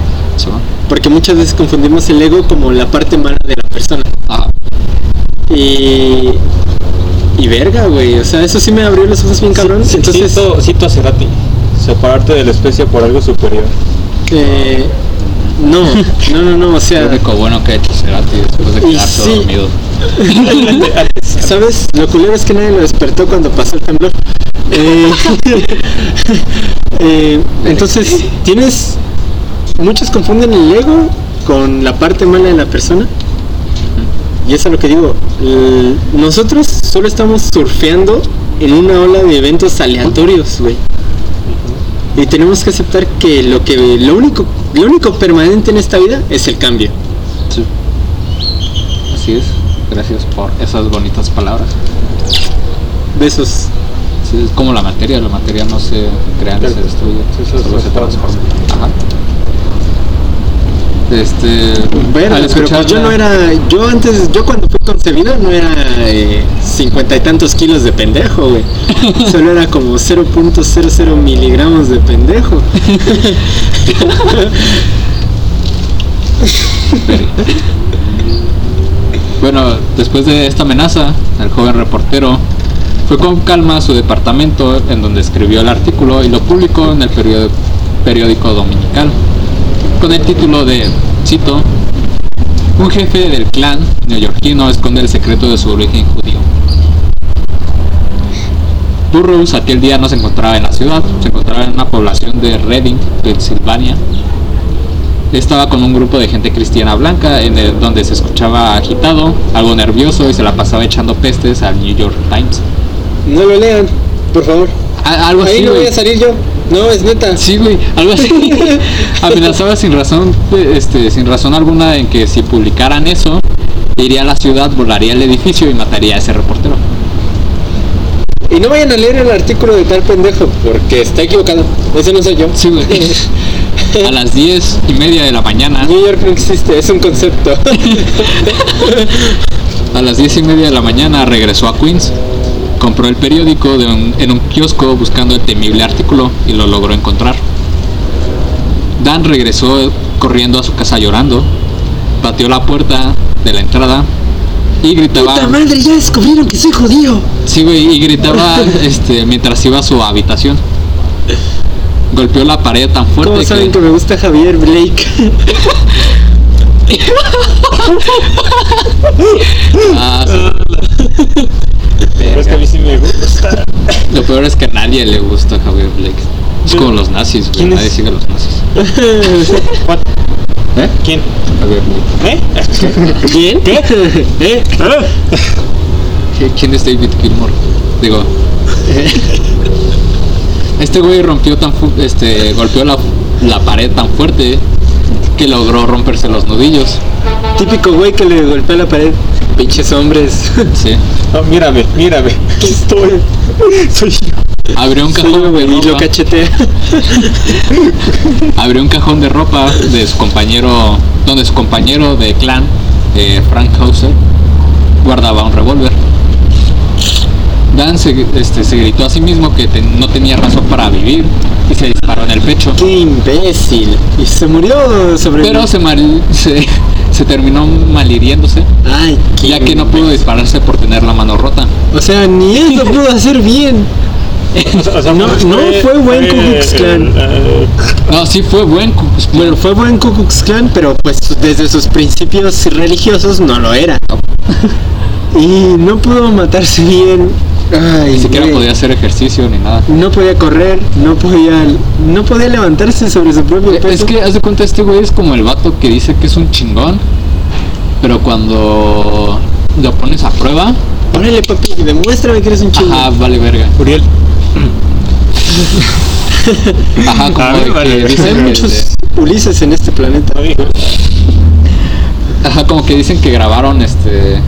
porque 0.88 1.08
muchas 1.10 1.36
veces 1.36 1.52
confundimos 1.54 2.08
el 2.08 2.22
ego 2.22 2.46
como 2.48 2.72
la 2.72 2.86
parte 2.86 3.18
mala 3.18 3.36
de 3.46 3.54
la 3.62 3.68
persona. 3.68 4.02
Ajá. 4.28 4.48
Y. 5.54 6.30
Y 7.40 7.46
verga, 7.46 7.86
güey. 7.86 8.18
O 8.18 8.24
sea, 8.24 8.42
eso 8.42 8.58
sí 8.58 8.72
me 8.72 8.82
abrió 8.82 9.04
los 9.04 9.22
ojos 9.24 9.40
bien 9.40 9.52
cabrón. 9.52 9.82
Entonces, 9.94 10.32
cito, 10.32 10.60
cito 10.60 10.86
a 10.86 10.88
Cerati. 10.88 11.26
Separarte 11.78 12.34
de 12.34 12.44
la 12.44 12.50
especie 12.50 12.86
por 12.86 13.02
algo 13.04 13.20
superior. 13.22 13.64
eh, 14.32 14.84
no, 15.64 15.82
no, 16.32 16.42
no, 16.42 16.56
no. 16.56 16.68
O 16.68 16.72
Lo 16.72 16.80
sea, 16.80 17.06
único 17.06 17.32
bueno 17.32 17.62
que 17.64 17.72
ha 17.72 17.74
hecho 17.76 17.92
Cerati 17.92 18.36
después 18.36 18.74
de 18.74 18.80
quedarse 18.80 19.22
sí. 19.24 19.30
dormido. 19.36 19.68
¿sabes? 21.46 21.88
Lo 21.94 22.06
culero 22.08 22.34
es 22.34 22.44
que 22.44 22.54
nadie 22.54 22.70
lo 22.70 22.80
despertó 22.80 23.26
cuando 23.26 23.50
pasó 23.50 23.76
el 23.76 23.82
temblor. 23.82 24.12
Eh, 24.70 25.10
eh, 27.00 27.40
entonces, 27.64 28.24
tienes. 28.44 28.96
Muchos 29.78 30.10
confunden 30.10 30.52
el 30.52 30.74
ego 30.74 31.08
con 31.46 31.84
la 31.84 31.94
parte 31.98 32.26
mala 32.26 32.48
de 32.48 32.54
la 32.54 32.66
persona. 32.66 33.06
Y 34.48 34.54
eso 34.54 34.68
es 34.68 34.72
lo 34.72 34.78
que 34.78 34.88
digo. 34.88 35.14
Nosotros 36.12 36.66
solo 36.66 37.06
estamos 37.06 37.42
surfeando 37.52 38.20
en 38.60 38.72
una 38.72 39.00
ola 39.00 39.22
de 39.22 39.36
eventos 39.38 39.80
aleatorios, 39.80 40.56
güey. 40.60 40.74
Y 42.18 42.26
tenemos 42.26 42.64
que 42.64 42.70
aceptar 42.70 43.06
que 43.06 43.44
lo 43.44 43.64
que 43.64 43.76
lo 43.76 44.16
único 44.16 44.44
lo 44.74 44.86
único 44.86 45.12
permanente 45.14 45.70
en 45.70 45.76
esta 45.76 45.98
vida 45.98 46.20
es 46.28 46.48
el 46.48 46.58
cambio. 46.58 46.90
Sí. 47.48 47.64
Así 49.14 49.34
es. 49.34 49.44
Gracias 49.88 50.24
por 50.24 50.50
esas 50.60 50.90
bonitas 50.90 51.30
palabras. 51.30 51.68
Besos. 53.20 53.66
Sí, 54.28 54.42
es 54.44 54.50
como 54.50 54.72
la 54.72 54.82
materia, 54.82 55.20
la 55.20 55.28
materia 55.28 55.64
no 55.64 55.78
se 55.78 56.08
crea 56.40 56.58
ni 56.58 56.68
se 56.68 56.82
destruye, 56.82 57.20
Sí, 57.36 57.50
solo 57.50 57.80
se 57.80 57.88
transforma. 57.90 58.36
Ajá. 58.74 58.88
Este, 61.10 61.72
al 61.72 62.46
pero 62.52 62.68
pues 62.68 62.86
yo 62.86 63.00
no 63.00 63.10
era, 63.10 63.30
yo 63.70 63.88
antes, 63.88 64.30
yo 64.30 64.44
cuando 64.44 64.68
fui 64.68 64.78
concebido 64.84 65.36
no 65.36 65.50
era 65.50 65.72
eh, 66.00 66.44
cincuenta 66.62 67.16
y 67.16 67.20
tantos 67.20 67.54
kilos 67.54 67.82
de 67.82 67.92
pendejo, 67.92 68.50
güey. 68.50 68.62
Solo 69.32 69.52
era 69.52 69.66
como 69.68 69.94
0.00 69.94 71.16
miligramos 71.16 71.88
de 71.88 71.98
pendejo. 71.98 72.62
Bueno, 79.40 79.76
después 79.96 80.26
de 80.26 80.48
esta 80.48 80.64
amenaza, 80.64 81.12
el 81.40 81.48
joven 81.50 81.74
reportero 81.74 82.36
fue 83.06 83.18
con 83.18 83.36
calma 83.40 83.76
a 83.76 83.80
su 83.80 83.94
departamento 83.94 84.82
en 84.90 85.00
donde 85.00 85.20
escribió 85.20 85.60
el 85.60 85.68
artículo 85.68 86.24
y 86.24 86.28
lo 86.28 86.40
publicó 86.40 86.90
en 86.92 87.02
el 87.02 87.08
periódico, 87.08 87.54
periódico 88.04 88.52
dominical 88.52 89.10
con 90.00 90.12
el 90.12 90.20
título 90.22 90.64
de, 90.64 90.84
cito, 91.26 91.60
un 92.78 92.90
jefe 92.90 93.28
del 93.28 93.46
clan 93.46 93.78
neoyorquino 94.06 94.68
esconde 94.70 95.00
el 95.00 95.08
secreto 95.08 95.48
de 95.50 95.58
su 95.58 95.70
origen 95.70 96.04
judío. 96.06 96.38
Burroughs 99.12 99.54
aquel 99.54 99.80
día 99.80 99.98
no 99.98 100.08
se 100.08 100.16
encontraba 100.16 100.56
en 100.56 100.62
la 100.64 100.72
ciudad, 100.72 101.02
se 101.20 101.28
encontraba 101.28 101.64
en 101.64 101.72
una 101.72 101.86
población 101.86 102.40
de 102.40 102.58
Reading, 102.58 102.96
Pensilvania. 103.22 103.96
Estaba 105.32 105.68
con 105.68 105.82
un 105.82 105.92
grupo 105.94 106.18
de 106.18 106.28
gente 106.28 106.52
cristiana 106.52 106.94
blanca 106.94 107.42
en 107.42 107.58
el, 107.58 107.78
donde 107.80 108.04
se 108.04 108.14
escuchaba 108.14 108.76
agitado, 108.76 109.34
algo 109.54 109.74
nervioso 109.74 110.28
y 110.28 110.34
se 110.34 110.42
la 110.42 110.52
pasaba 110.54 110.84
echando 110.84 111.14
pestes 111.14 111.62
al 111.62 111.78
New 111.80 111.94
York 111.96 112.14
Times. 112.30 112.60
No 113.26 113.44
lo 113.44 113.56
lean, 113.58 113.86
por 114.32 114.44
favor. 114.44 114.68
A- 115.04 115.28
algo 115.28 115.42
Ahí 115.42 115.56
así, 115.56 115.62
no 115.64 115.72
voy 115.74 115.86
a 115.86 115.92
salir 115.92 116.18
yo. 116.18 116.28
No, 116.70 116.90
es 116.90 117.02
neta. 117.02 117.36
Sí, 117.36 117.56
güey, 117.56 117.78
algo 117.96 118.12
así. 118.12 118.28
Amenazaba 119.22 119.76
sin 119.76 119.92
razón, 119.92 120.34
este, 120.74 121.10
sin 121.10 121.26
razón 121.26 121.54
alguna 121.54 121.96
en 121.96 122.06
que 122.08 122.26
si 122.26 122.42
publicaran 122.42 123.06
eso, 123.06 123.40
iría 123.96 124.22
a 124.22 124.24
la 124.24 124.36
ciudad, 124.36 124.70
volaría 124.70 125.12
el 125.12 125.22
edificio 125.22 125.70
y 125.70 125.74
mataría 125.74 126.16
a 126.16 126.18
ese 126.18 126.32
reportero. 126.32 126.76
Y 128.50 128.60
no 128.60 128.70
vayan 128.70 128.92
a 128.92 128.96
leer 128.96 129.16
el 129.16 129.30
artículo 129.30 129.76
de 129.76 129.84
tal 129.84 130.02
pendejo, 130.02 130.48
porque 130.64 131.02
está 131.02 131.22
equivocado. 131.22 131.64
Ese 131.96 132.12
no 132.12 132.22
soy 132.22 132.36
yo. 132.36 132.48
Sí, 132.54 132.70
güey. 132.70 132.86
A 134.06 134.10
las 134.10 134.34
diez 134.34 134.78
y 134.88 134.92
media 134.94 135.24
de 135.24 135.32
la 135.32 135.40
mañana, 135.40 135.84
New 135.84 136.04
York 136.04 136.18
no 136.22 136.30
existe, 136.30 136.78
es 136.78 136.90
un 136.90 136.98
concepto. 136.98 137.54
a 139.94 140.02
las 140.02 140.18
diez 140.18 140.36
y 140.36 140.42
media 140.42 140.66
de 140.66 140.72
la 140.72 140.82
mañana 140.82 141.24
regresó 141.24 141.68
a 141.68 141.78
Queens, 141.78 142.12
compró 142.78 143.08
el 143.08 143.16
periódico 143.16 143.76
de 143.78 143.86
un- 143.86 144.14
en 144.18 144.30
un 144.32 144.38
kiosco 144.40 144.96
buscando 144.96 145.34
el 145.34 145.40
temible 145.40 145.82
artículo 145.82 146.30
y 146.46 146.52
lo 146.52 146.66
logró 146.66 146.92
encontrar. 146.94 147.36
Dan 149.04 149.24
regresó 149.24 149.90
corriendo 150.18 150.58
a 150.58 150.62
su 150.62 150.74
casa 150.74 150.98
llorando, 150.98 151.42
pateó 152.22 152.48
la 152.48 152.64
puerta 152.66 153.14
de 153.44 153.52
la 153.52 153.60
entrada 153.60 154.04
y 154.82 154.94
gritaba. 154.94 155.34
¡Puta 155.34 155.46
madre! 155.48 155.80
Ya 155.80 155.92
descubrieron 155.94 156.46
que 156.46 156.56
soy 156.56 156.72
judío. 156.72 157.20
Sí, 157.46 157.62
güey, 157.62 157.94
y 157.94 158.00
gritaba 158.00 158.60
este, 158.82 159.24
mientras 159.26 159.64
iba 159.64 159.78
a 159.78 159.82
su 159.82 160.02
habitación. 160.02 160.56
Golpeó 162.14 162.42
la 162.44 162.58
pared 162.62 162.88
tan 162.88 163.06
fuerte 163.06 163.32
¿Cómo 163.34 163.44
saben 163.44 163.70
que 163.70 163.78
me 163.78 163.90
gusta 163.90 164.16
Javier 164.16 164.56
Blake? 164.56 165.06
Ah, 169.96 170.24
sí. 170.26 171.46
Pero 172.18 172.40
es 172.40 172.46
que 172.46 172.54
a 172.54 172.58
mí 172.58 172.66
sí 172.66 172.78
me 172.78 172.96
gusta. 172.98 173.64
Lo 174.12 174.22
peor 174.22 174.44
es 174.44 174.56
que 174.56 174.64
a 174.66 174.68
nadie 174.68 175.04
le 175.06 175.18
gusta 175.20 175.56
a 175.56 175.60
Javier 175.60 175.88
Blake. 175.96 176.14
Es 176.64 176.74
como 176.74 176.92
los 176.92 177.08
nazis, 177.10 177.46
güey. 177.48 177.56
¿Quién 177.56 177.68
es? 177.72 177.76
Nadie 177.76 177.90
sigue 177.90 178.08
a 178.08 178.12
los 178.12 178.28
nazis. 178.28 178.62
¿Eh? 180.76 180.88
¿Quién? 181.04 181.20
Javier 181.60 181.82
Blake. 182.20 182.34
¿Eh? 182.34 182.40
¿Quién? 183.32 183.60
¿Qué? 183.62 183.80
¿Eh? 184.40 184.62
¿Qui- 186.38 186.52
¿Quién 186.58 186.74
es 186.74 186.84
David 186.84 187.10
Gilmore? 187.20 187.52
Digo. 188.02 188.22
Este 190.80 191.00
güey 191.00 191.22
rompió 191.22 191.56
tan 191.56 191.72
fu- 191.72 191.90
este 191.98 192.52
golpeó 192.52 192.84
la, 192.84 192.96
la 193.42 193.58
pared 193.60 193.90
tan 193.90 194.08
fuerte 194.10 194.58
que 195.36 195.48
logró 195.48 195.86
romperse 195.86 196.28
los 196.28 196.46
nudillos. 196.46 196.98
Típico 197.56 197.92
güey 197.92 198.12
que 198.12 198.24
le 198.24 198.42
golpea 198.42 198.76
la 198.76 198.86
pared. 198.86 199.12
Pinches 199.58 199.92
hombres. 199.92 200.50
Sí. 200.74 200.94
Ah, 201.34 201.42
mírame, 201.50 201.84
mírame. 201.96 202.30
Aquí 202.56 202.68
estoy. 202.68 203.20
Soy 203.92 204.10
yo. 204.10 204.36
Abrió 204.76 205.06
un 205.06 205.12
cajón 205.12 205.42
de 205.42 205.48
güey, 205.48 205.64
y 205.64 205.82
lo 205.82 205.82
ropa. 205.82 205.98
cachetea. 205.98 206.46
abrió 208.56 208.82
un 208.82 208.88
cajón 208.88 209.20
de 209.20 209.28
ropa 209.28 209.70
de 209.72 210.06
su 210.06 210.16
compañero, 210.16 210.96
donde 211.26 211.44
su 211.44 211.52
compañero 211.54 212.16
de 212.16 212.34
clan, 212.34 212.64
eh, 213.16 213.42
Frank 213.50 213.70
Hauser, 213.80 214.10
guardaba 215.04 215.42
un 215.42 215.52
revólver. 215.52 215.90
Dan 217.78 217.96
se, 217.98 218.26
este, 218.34 218.64
se 218.64 218.76
gritó 218.76 219.04
a 219.06 219.10
sí 219.10 219.20
mismo 219.20 219.54
que 219.54 219.68
te- 219.68 219.80
no 219.80 220.08
tenía 220.08 220.36
razón 220.36 220.64
para 220.64 220.90
vivir 220.90 221.24
y 221.70 221.74
se 221.74 221.86
disparó 221.86 222.24
en 222.24 222.32
el 222.32 222.40
pecho. 222.40 222.72
¡Qué 222.76 222.98
imbécil! 222.98 223.96
Y 224.20 224.26
se 224.26 224.46
murió 224.48 225.16
sobre. 225.16 225.42
Pero 225.44 225.64
se, 225.66 225.78
mal- 225.78 226.20
se, 226.32 226.66
se 227.12 227.24
terminó 227.24 227.66
malhiriéndose, 227.66 228.64
Ay, 228.84 229.16
qué 229.40 229.48
ya 229.48 229.60
que 229.60 229.74
no 229.76 229.86
pudo 229.86 230.10
dispararse 230.10 230.60
por 230.60 230.76
tener 230.76 231.02
la 231.04 231.12
mano 231.12 231.36
rota. 231.36 231.66
O 231.96 232.00
sea, 232.00 232.26
ni 232.26 232.56
él 232.56 232.74
lo 232.76 232.84
pudo 232.92 233.08
hacer 233.10 233.40
bien. 233.40 233.84
O 234.76 234.82
sea, 234.82 234.94
o 234.98 235.02
sea, 235.02 235.12
No, 235.12 235.26
no 235.28 235.56
fue 235.82 235.98
buen 235.98 236.26
Ku 236.26 236.34
Klux 236.34 236.72
Klan. 236.74 237.12
eh, 237.16 237.66
No, 238.10 238.26
sí 238.26 238.42
fue 238.42 238.64
buen. 238.64 238.90
Ku 238.92 239.06
Klux 239.06 239.26
Klan. 239.28 239.38
Bueno, 239.38 239.56
fue 239.56 239.72
buen 239.74 239.98
Ku 239.98 240.12
Klux 240.12 240.42
Klan, 240.42 240.70
pero 240.74 240.96
pues 240.96 241.20
desde 241.40 241.68
sus 241.68 241.86
principios 241.86 242.66
religiosos 242.66 243.38
no 243.40 243.58
lo 243.60 243.72
era. 243.72 243.98
Y 245.36 245.76
no 245.78 245.96
pudo 245.98 246.30
matarse 246.30 246.82
bien. 246.84 247.28
Ay, 247.72 248.12
ni 248.12 248.18
siquiera 248.18 248.46
podía 248.50 248.72
hacer 248.72 248.90
ejercicio 248.90 249.48
ni 249.48 249.58
nada. 249.58 249.82
No 249.88 250.10
podía 250.10 250.34
correr, 250.36 250.78
no 251.04 251.14
podía, 251.16 251.66
no 252.06 252.24
podía 252.24 252.48
levantarse 252.48 253.10
sobre 253.10 253.32
su 253.32 253.42
propio 253.44 253.72
peso. 253.78 253.88
Es 253.88 254.04
que, 254.04 254.22
haz 254.22 254.34
de 254.34 254.40
cuenta, 254.40 254.64
este 254.64 254.82
güey 254.82 255.00
es 255.00 255.12
como 255.12 255.34
el 255.34 255.42
vato 255.42 255.78
que 255.78 255.88
dice 255.90 256.14
que 256.14 256.28
es 256.28 256.36
un 256.36 256.50
chingón, 256.50 256.98
pero 258.00 258.20
cuando 258.20 259.38
lo 259.82 259.92
pones 259.92 260.24
a 260.24 260.30
prueba, 260.30 260.72
Órale, 261.14 261.42
papi, 261.42 261.74
demuéstrame 261.82 262.40
que 262.40 262.48
eres 262.48 262.62
un 262.62 262.72
chingo. 262.72 262.92
ajá, 262.92 263.10
vale 263.10 263.38
verga. 263.38 263.66
Uriel. 263.78 264.02
Ajá, 267.06 267.32
como 267.32 267.62
que 267.64 267.70
vale 267.70 267.96
verga. 267.96 268.08
dicen 268.08 268.36
Hay 268.36 268.42
muchos 268.42 268.86
Ulises 269.16 269.60
en 269.62 269.72
este 269.72 269.92
planeta. 269.92 270.32
Ajá, 272.44 272.66
como 272.66 272.84
que 272.86 272.94
dicen 272.94 273.20
que 273.20 273.30
grabaron 273.30 273.82
este 273.82 274.40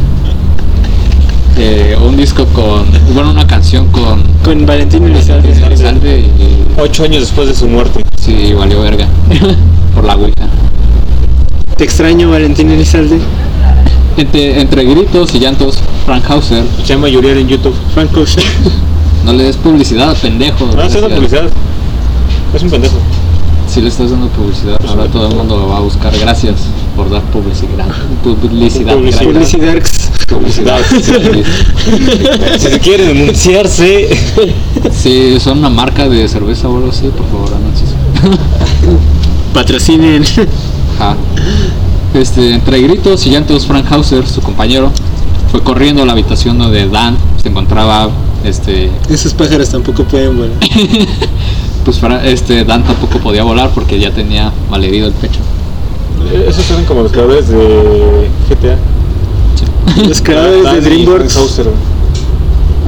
eh, 1.57 1.97
un 2.01 2.17
disco 2.17 2.47
con, 2.47 2.87
bueno, 3.13 3.31
una 3.31 3.47
canción 3.47 3.89
con 3.91 4.23
Con 4.45 4.65
Valentín 4.67 5.05
Elizalde. 5.05 5.53
Elizalde 5.53 6.21
y 6.21 6.81
Ocho 6.81 7.05
años 7.05 7.21
después 7.21 7.49
de 7.49 7.55
su 7.55 7.69
muerte. 7.69 8.05
sí, 8.21 8.53
valió 8.55 8.81
verga 8.81 9.07
por 9.95 10.05
la 10.05 10.17
ouija. 10.17 10.49
Te 11.77 11.85
extraño, 11.85 12.31
Valentín 12.31 12.71
Elizalde. 12.71 13.19
Entre, 14.17 14.61
entre 14.61 14.85
gritos 14.85 15.35
y 15.35 15.41
llantos, 15.41 15.79
Frank 16.05 16.25
Hauser, 16.29 16.65
Se 16.79 16.95
llama 16.95 17.09
Uriel 17.09 17.39
en 17.39 17.49
YouTube. 17.49 17.75
Frank 17.95 18.17
Ocean. 18.17 18.47
no 19.25 19.33
le 19.33 19.45
des 19.45 19.57
publicidad, 19.57 20.17
pendejo. 20.17 20.67
No, 20.67 20.83
estoy 20.83 21.01
dando 21.03 21.21
decía. 21.21 21.41
publicidad. 21.41 21.45
Es 22.55 22.63
un 22.63 22.71
pendejo. 22.71 22.97
Si 23.69 23.81
le 23.81 23.89
estás 23.89 24.11
dando 24.11 24.27
publicidad, 24.29 24.79
ahora 24.89 25.07
todo 25.07 25.29
el 25.29 25.35
mundo 25.37 25.57
lo 25.59 25.69
va 25.69 25.77
a 25.77 25.81
buscar. 25.81 26.13
Gracias 26.19 26.57
por 26.97 27.11
dar 27.11 27.23
publicidad. 27.31 27.87
Publicidad. 28.23 28.95
Publicidad. 28.95 29.75
gracias. 29.75 30.11
Publicidad. 30.29 30.79
Publicidad. 30.81 32.59
Si 32.59 32.67
se 32.71 32.79
quieren 32.81 33.17
anunciarse. 33.23 34.09
Si 34.93 35.39
son 35.41 35.59
una 35.59 35.71
marca 35.71 36.09
de 36.09 36.29
cerveza 36.29 36.69
o 36.69 36.77
algo 36.77 36.91
así, 36.91 37.09
por 37.09 37.27
favor, 37.29 37.55
anuncios. 37.55 37.91
Patrocinen. 39.55 40.25
Ajá. 40.99 41.17
Este, 42.15 42.55
entre 42.55 42.81
gritos 42.83 43.27
y 43.27 43.31
llantos, 43.31 43.67
Frank 43.67 43.87
Hauser, 43.91 44.27
su 44.27 44.41
compañero, 44.41 44.91
fue 45.51 45.63
corriendo 45.63 46.03
a 46.03 46.07
la 46.07 46.13
habitación 46.13 46.59
donde 46.59 46.89
Dan 46.89 47.17
se 47.43 47.49
encontraba. 47.49 48.11
Este, 48.45 48.91
Esos 49.09 49.35
pájaros 49.35 49.69
tampoco 49.69 50.05
pueden 50.05 50.37
volar. 50.37 50.57
pues 51.85 51.99
Fra- 51.99 52.25
este, 52.25 52.65
Dan 52.65 52.85
tampoco 52.85 53.19
podía 53.19 53.43
volar 53.45 53.71
porque 53.75 53.99
ya 54.01 54.11
tenía 54.13 54.53
malherido 54.71 55.07
el 55.09 55.13
pecho. 55.15 55.41
Esos 56.47 56.71
eran 56.71 56.85
como 56.85 57.03
los 57.03 57.13
creadores 57.13 57.49
de 57.49 58.29
GTA. 58.49 58.77
Los 60.09 60.21
creadores 60.21 60.65
de 60.73 60.81
DreamWorks. 60.81 61.37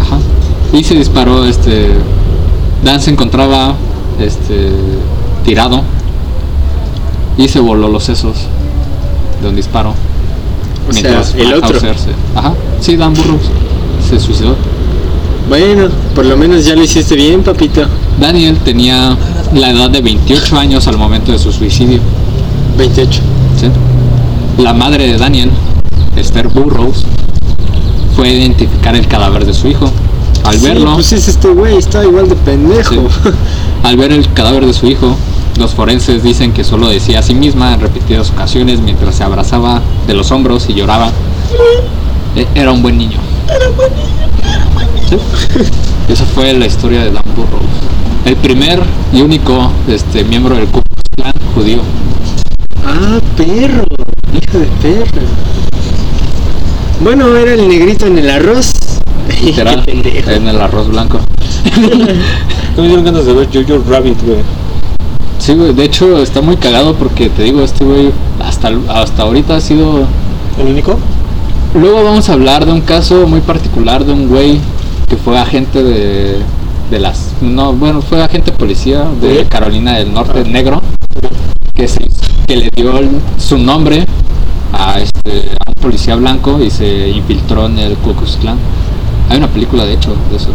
Ajá. 0.00 0.18
Y 0.72 0.84
se 0.84 0.94
disparó, 0.94 1.44
este. 1.44 1.88
Dan 2.84 3.00
se 3.00 3.10
encontraba 3.10 3.74
este 4.20 4.70
tirado 5.44 5.82
y 7.38 7.48
se 7.48 7.60
voló 7.60 7.88
los 7.88 8.04
sesos 8.04 8.34
de 9.42 9.48
un 9.48 9.56
disparo. 9.56 9.90
O 10.88 10.92
sea, 10.92 11.02
Mientras 11.02 11.34
el 11.34 11.46
Frank 11.48 11.64
otro. 11.64 11.76
Hauser 11.76 11.98
se- 11.98 12.38
Ajá. 12.38 12.54
Sí, 12.80 12.96
Dan 12.96 13.14
Burroughs 13.14 13.44
se 14.08 14.18
suicidó. 14.18 14.56
Bueno, 15.48 15.88
por 16.14 16.24
lo 16.24 16.36
menos 16.36 16.64
ya 16.64 16.74
lo 16.74 16.82
hiciste 16.82 17.14
bien, 17.14 17.42
papito. 17.42 17.82
Daniel 18.20 18.56
tenía 18.64 19.16
la 19.54 19.70
edad 19.70 19.90
de 19.90 20.00
28 20.00 20.56
años 20.58 20.86
al 20.88 20.96
momento 20.98 21.32
de 21.32 21.38
su 21.38 21.52
suicidio. 21.52 22.00
28. 22.76 23.20
¿sí? 23.60 24.62
La 24.62 24.72
madre 24.72 25.06
de 25.06 25.18
Daniel, 25.18 25.50
Esther 26.16 26.48
Burroughs, 26.48 27.04
fue 28.16 28.28
a 28.28 28.32
identificar 28.32 28.94
el 28.94 29.06
cadáver 29.06 29.46
de 29.46 29.54
su 29.54 29.68
hijo. 29.68 29.90
Al 30.44 30.58
Sí, 30.58 30.64
verlo, 30.66 30.94
Pues 30.94 31.12
es 31.12 31.28
este 31.28 31.48
güey, 31.48 31.76
está 31.76 32.04
igual 32.04 32.28
de 32.28 32.34
pendejo. 32.36 32.94
Sí. 32.94 33.00
Al 33.84 33.96
ver 33.96 34.12
el 34.12 34.30
cadáver 34.32 34.66
de 34.66 34.72
su 34.72 34.86
hijo, 34.86 35.16
los 35.58 35.72
forenses 35.72 36.22
dicen 36.22 36.52
que 36.52 36.64
solo 36.64 36.88
decía 36.88 37.18
a 37.20 37.22
sí 37.22 37.34
misma 37.34 37.74
en 37.74 37.80
repetidas 37.80 38.30
ocasiones 38.30 38.80
mientras 38.80 39.14
se 39.16 39.22
abrazaba 39.24 39.80
de 40.06 40.14
los 40.14 40.30
hombros 40.30 40.68
y 40.68 40.74
lloraba. 40.74 41.10
E- 42.36 42.46
Era 42.54 42.72
un 42.72 42.82
buen 42.82 42.96
niño. 42.98 43.18
Era 43.48 43.68
un 43.68 43.76
buen 43.76 43.88
niño. 43.94 45.08
¿Sí? 45.08 45.16
Esa 46.12 46.24
fue 46.26 46.52
la 46.54 46.66
historia 46.66 47.00
de 47.04 47.10
Dan 47.12 47.22
Burroughs. 47.36 47.66
El 48.24 48.36
primer 48.36 48.82
y 49.12 49.20
único 49.20 49.70
este, 49.88 50.24
miembro 50.24 50.54
del 50.56 50.66
Ku 50.66 50.80
Klux 51.16 51.30
judío. 51.54 51.78
Ah, 52.84 53.20
perro. 53.36 53.84
Hijo 54.32 54.58
de 54.58 54.66
perro. 54.82 55.22
Bueno, 57.02 57.36
era 57.36 57.54
el 57.54 57.68
negrito 57.68 58.06
en 58.06 58.18
el 58.18 58.30
arroz. 58.30 58.72
Literal, 59.44 59.84
Qué 59.84 59.92
pendejo. 59.92 60.30
en 60.30 60.48
el 60.48 60.60
arroz 60.60 60.88
blanco. 60.88 61.18
No 62.76 62.82
me 62.82 62.88
dieron 62.88 63.04
ganas 63.04 63.24
de 63.26 63.32
ver 63.32 63.48
Jojo 63.52 63.82
Rabbit, 63.88 64.22
güey. 64.24 64.38
Sí, 65.38 65.54
güey, 65.54 65.72
de 65.74 65.84
hecho 65.84 66.22
está 66.22 66.40
muy 66.40 66.56
cagado 66.56 66.94
porque 66.94 67.28
te 67.28 67.42
digo, 67.42 67.62
este 67.62 67.84
güey 67.84 68.10
hasta, 68.44 68.70
hasta 68.88 69.22
ahorita 69.22 69.56
ha 69.56 69.60
sido... 69.60 70.06
¿El 70.58 70.66
único? 70.68 70.98
Luego 71.74 72.04
vamos 72.04 72.28
a 72.28 72.34
hablar 72.34 72.64
de 72.66 72.72
un 72.72 72.82
caso 72.82 73.26
muy 73.26 73.40
particular 73.40 74.04
de 74.04 74.12
un 74.12 74.28
güey 74.28 74.60
que 75.08 75.16
fue 75.16 75.38
agente 75.38 75.82
de, 75.82 76.36
de 76.90 76.98
las... 77.00 77.32
No, 77.40 77.72
bueno, 77.72 78.02
fue 78.02 78.22
agente 78.22 78.52
policía 78.52 79.04
de 79.20 79.40
Sí. 79.40 79.46
Carolina 79.48 79.96
del 79.98 80.12
Norte, 80.14 80.44
Ah. 80.46 80.48
negro, 80.48 80.80
que, 81.74 81.88
se- 81.88 82.08
que 82.46 82.56
le 82.56 82.68
dio 82.74 82.98
el- 82.98 83.10
su 83.38 83.58
nombre 83.58 84.04
a, 84.72 84.98
este, 85.00 85.50
a 85.64 85.68
un 85.70 85.74
policía 85.80 86.16
blanco 86.16 86.60
y 86.62 86.70
se 86.70 87.08
infiltró 87.08 87.66
en 87.66 87.78
el 87.78 87.94
Ku 87.96 88.14
Klux 88.14 88.36
Klan. 88.40 88.56
Hay 89.28 89.38
una 89.38 89.48
película, 89.48 89.84
de 89.84 89.94
hecho, 89.94 90.14
de 90.30 90.36
eso. 90.36 90.48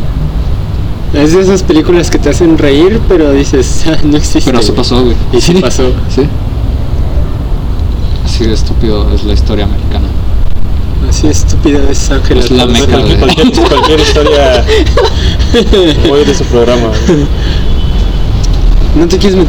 Es 1.13 1.33
de 1.33 1.41
esas 1.41 1.63
películas 1.63 2.11
que 2.11 2.19
te 2.19 2.29
hacen 2.29 2.57
reír, 2.57 2.99
pero 3.07 3.31
dices, 3.31 3.85
"Ah, 3.87 3.97
no 4.03 4.17
existe. 4.17 4.41
Pero 4.51 4.59
sí 4.61 4.67
güey". 4.69 4.77
pasó, 4.77 5.03
güey. 5.03 5.15
Y 5.33 5.41
sí 5.41 5.53
pasó. 5.55 5.83
Sí. 6.15 6.23
Así 8.25 8.45
de 8.45 8.53
estúpido 8.53 9.07
es 9.15 9.23
la 9.23 9.33
historia 9.33 9.65
americana. 9.65 10.07
Así 11.09 11.27
estúpida 11.27 11.79
es 11.89 12.11
Ángela. 12.11 12.41
Es 12.41 12.51
la 12.51 12.65
meca 12.65 12.85
Cualquier, 12.87 13.07
de- 13.07 13.19
cualquier, 13.19 13.67
cualquier 13.69 13.99
historia 14.01 14.65
voy 16.09 16.25
de 16.25 16.35
su 16.35 16.43
programa. 16.45 16.87
güey. 17.07 17.25
No 18.99 19.07
te 19.07 19.17
quieres 19.17 19.37
meter 19.37 19.45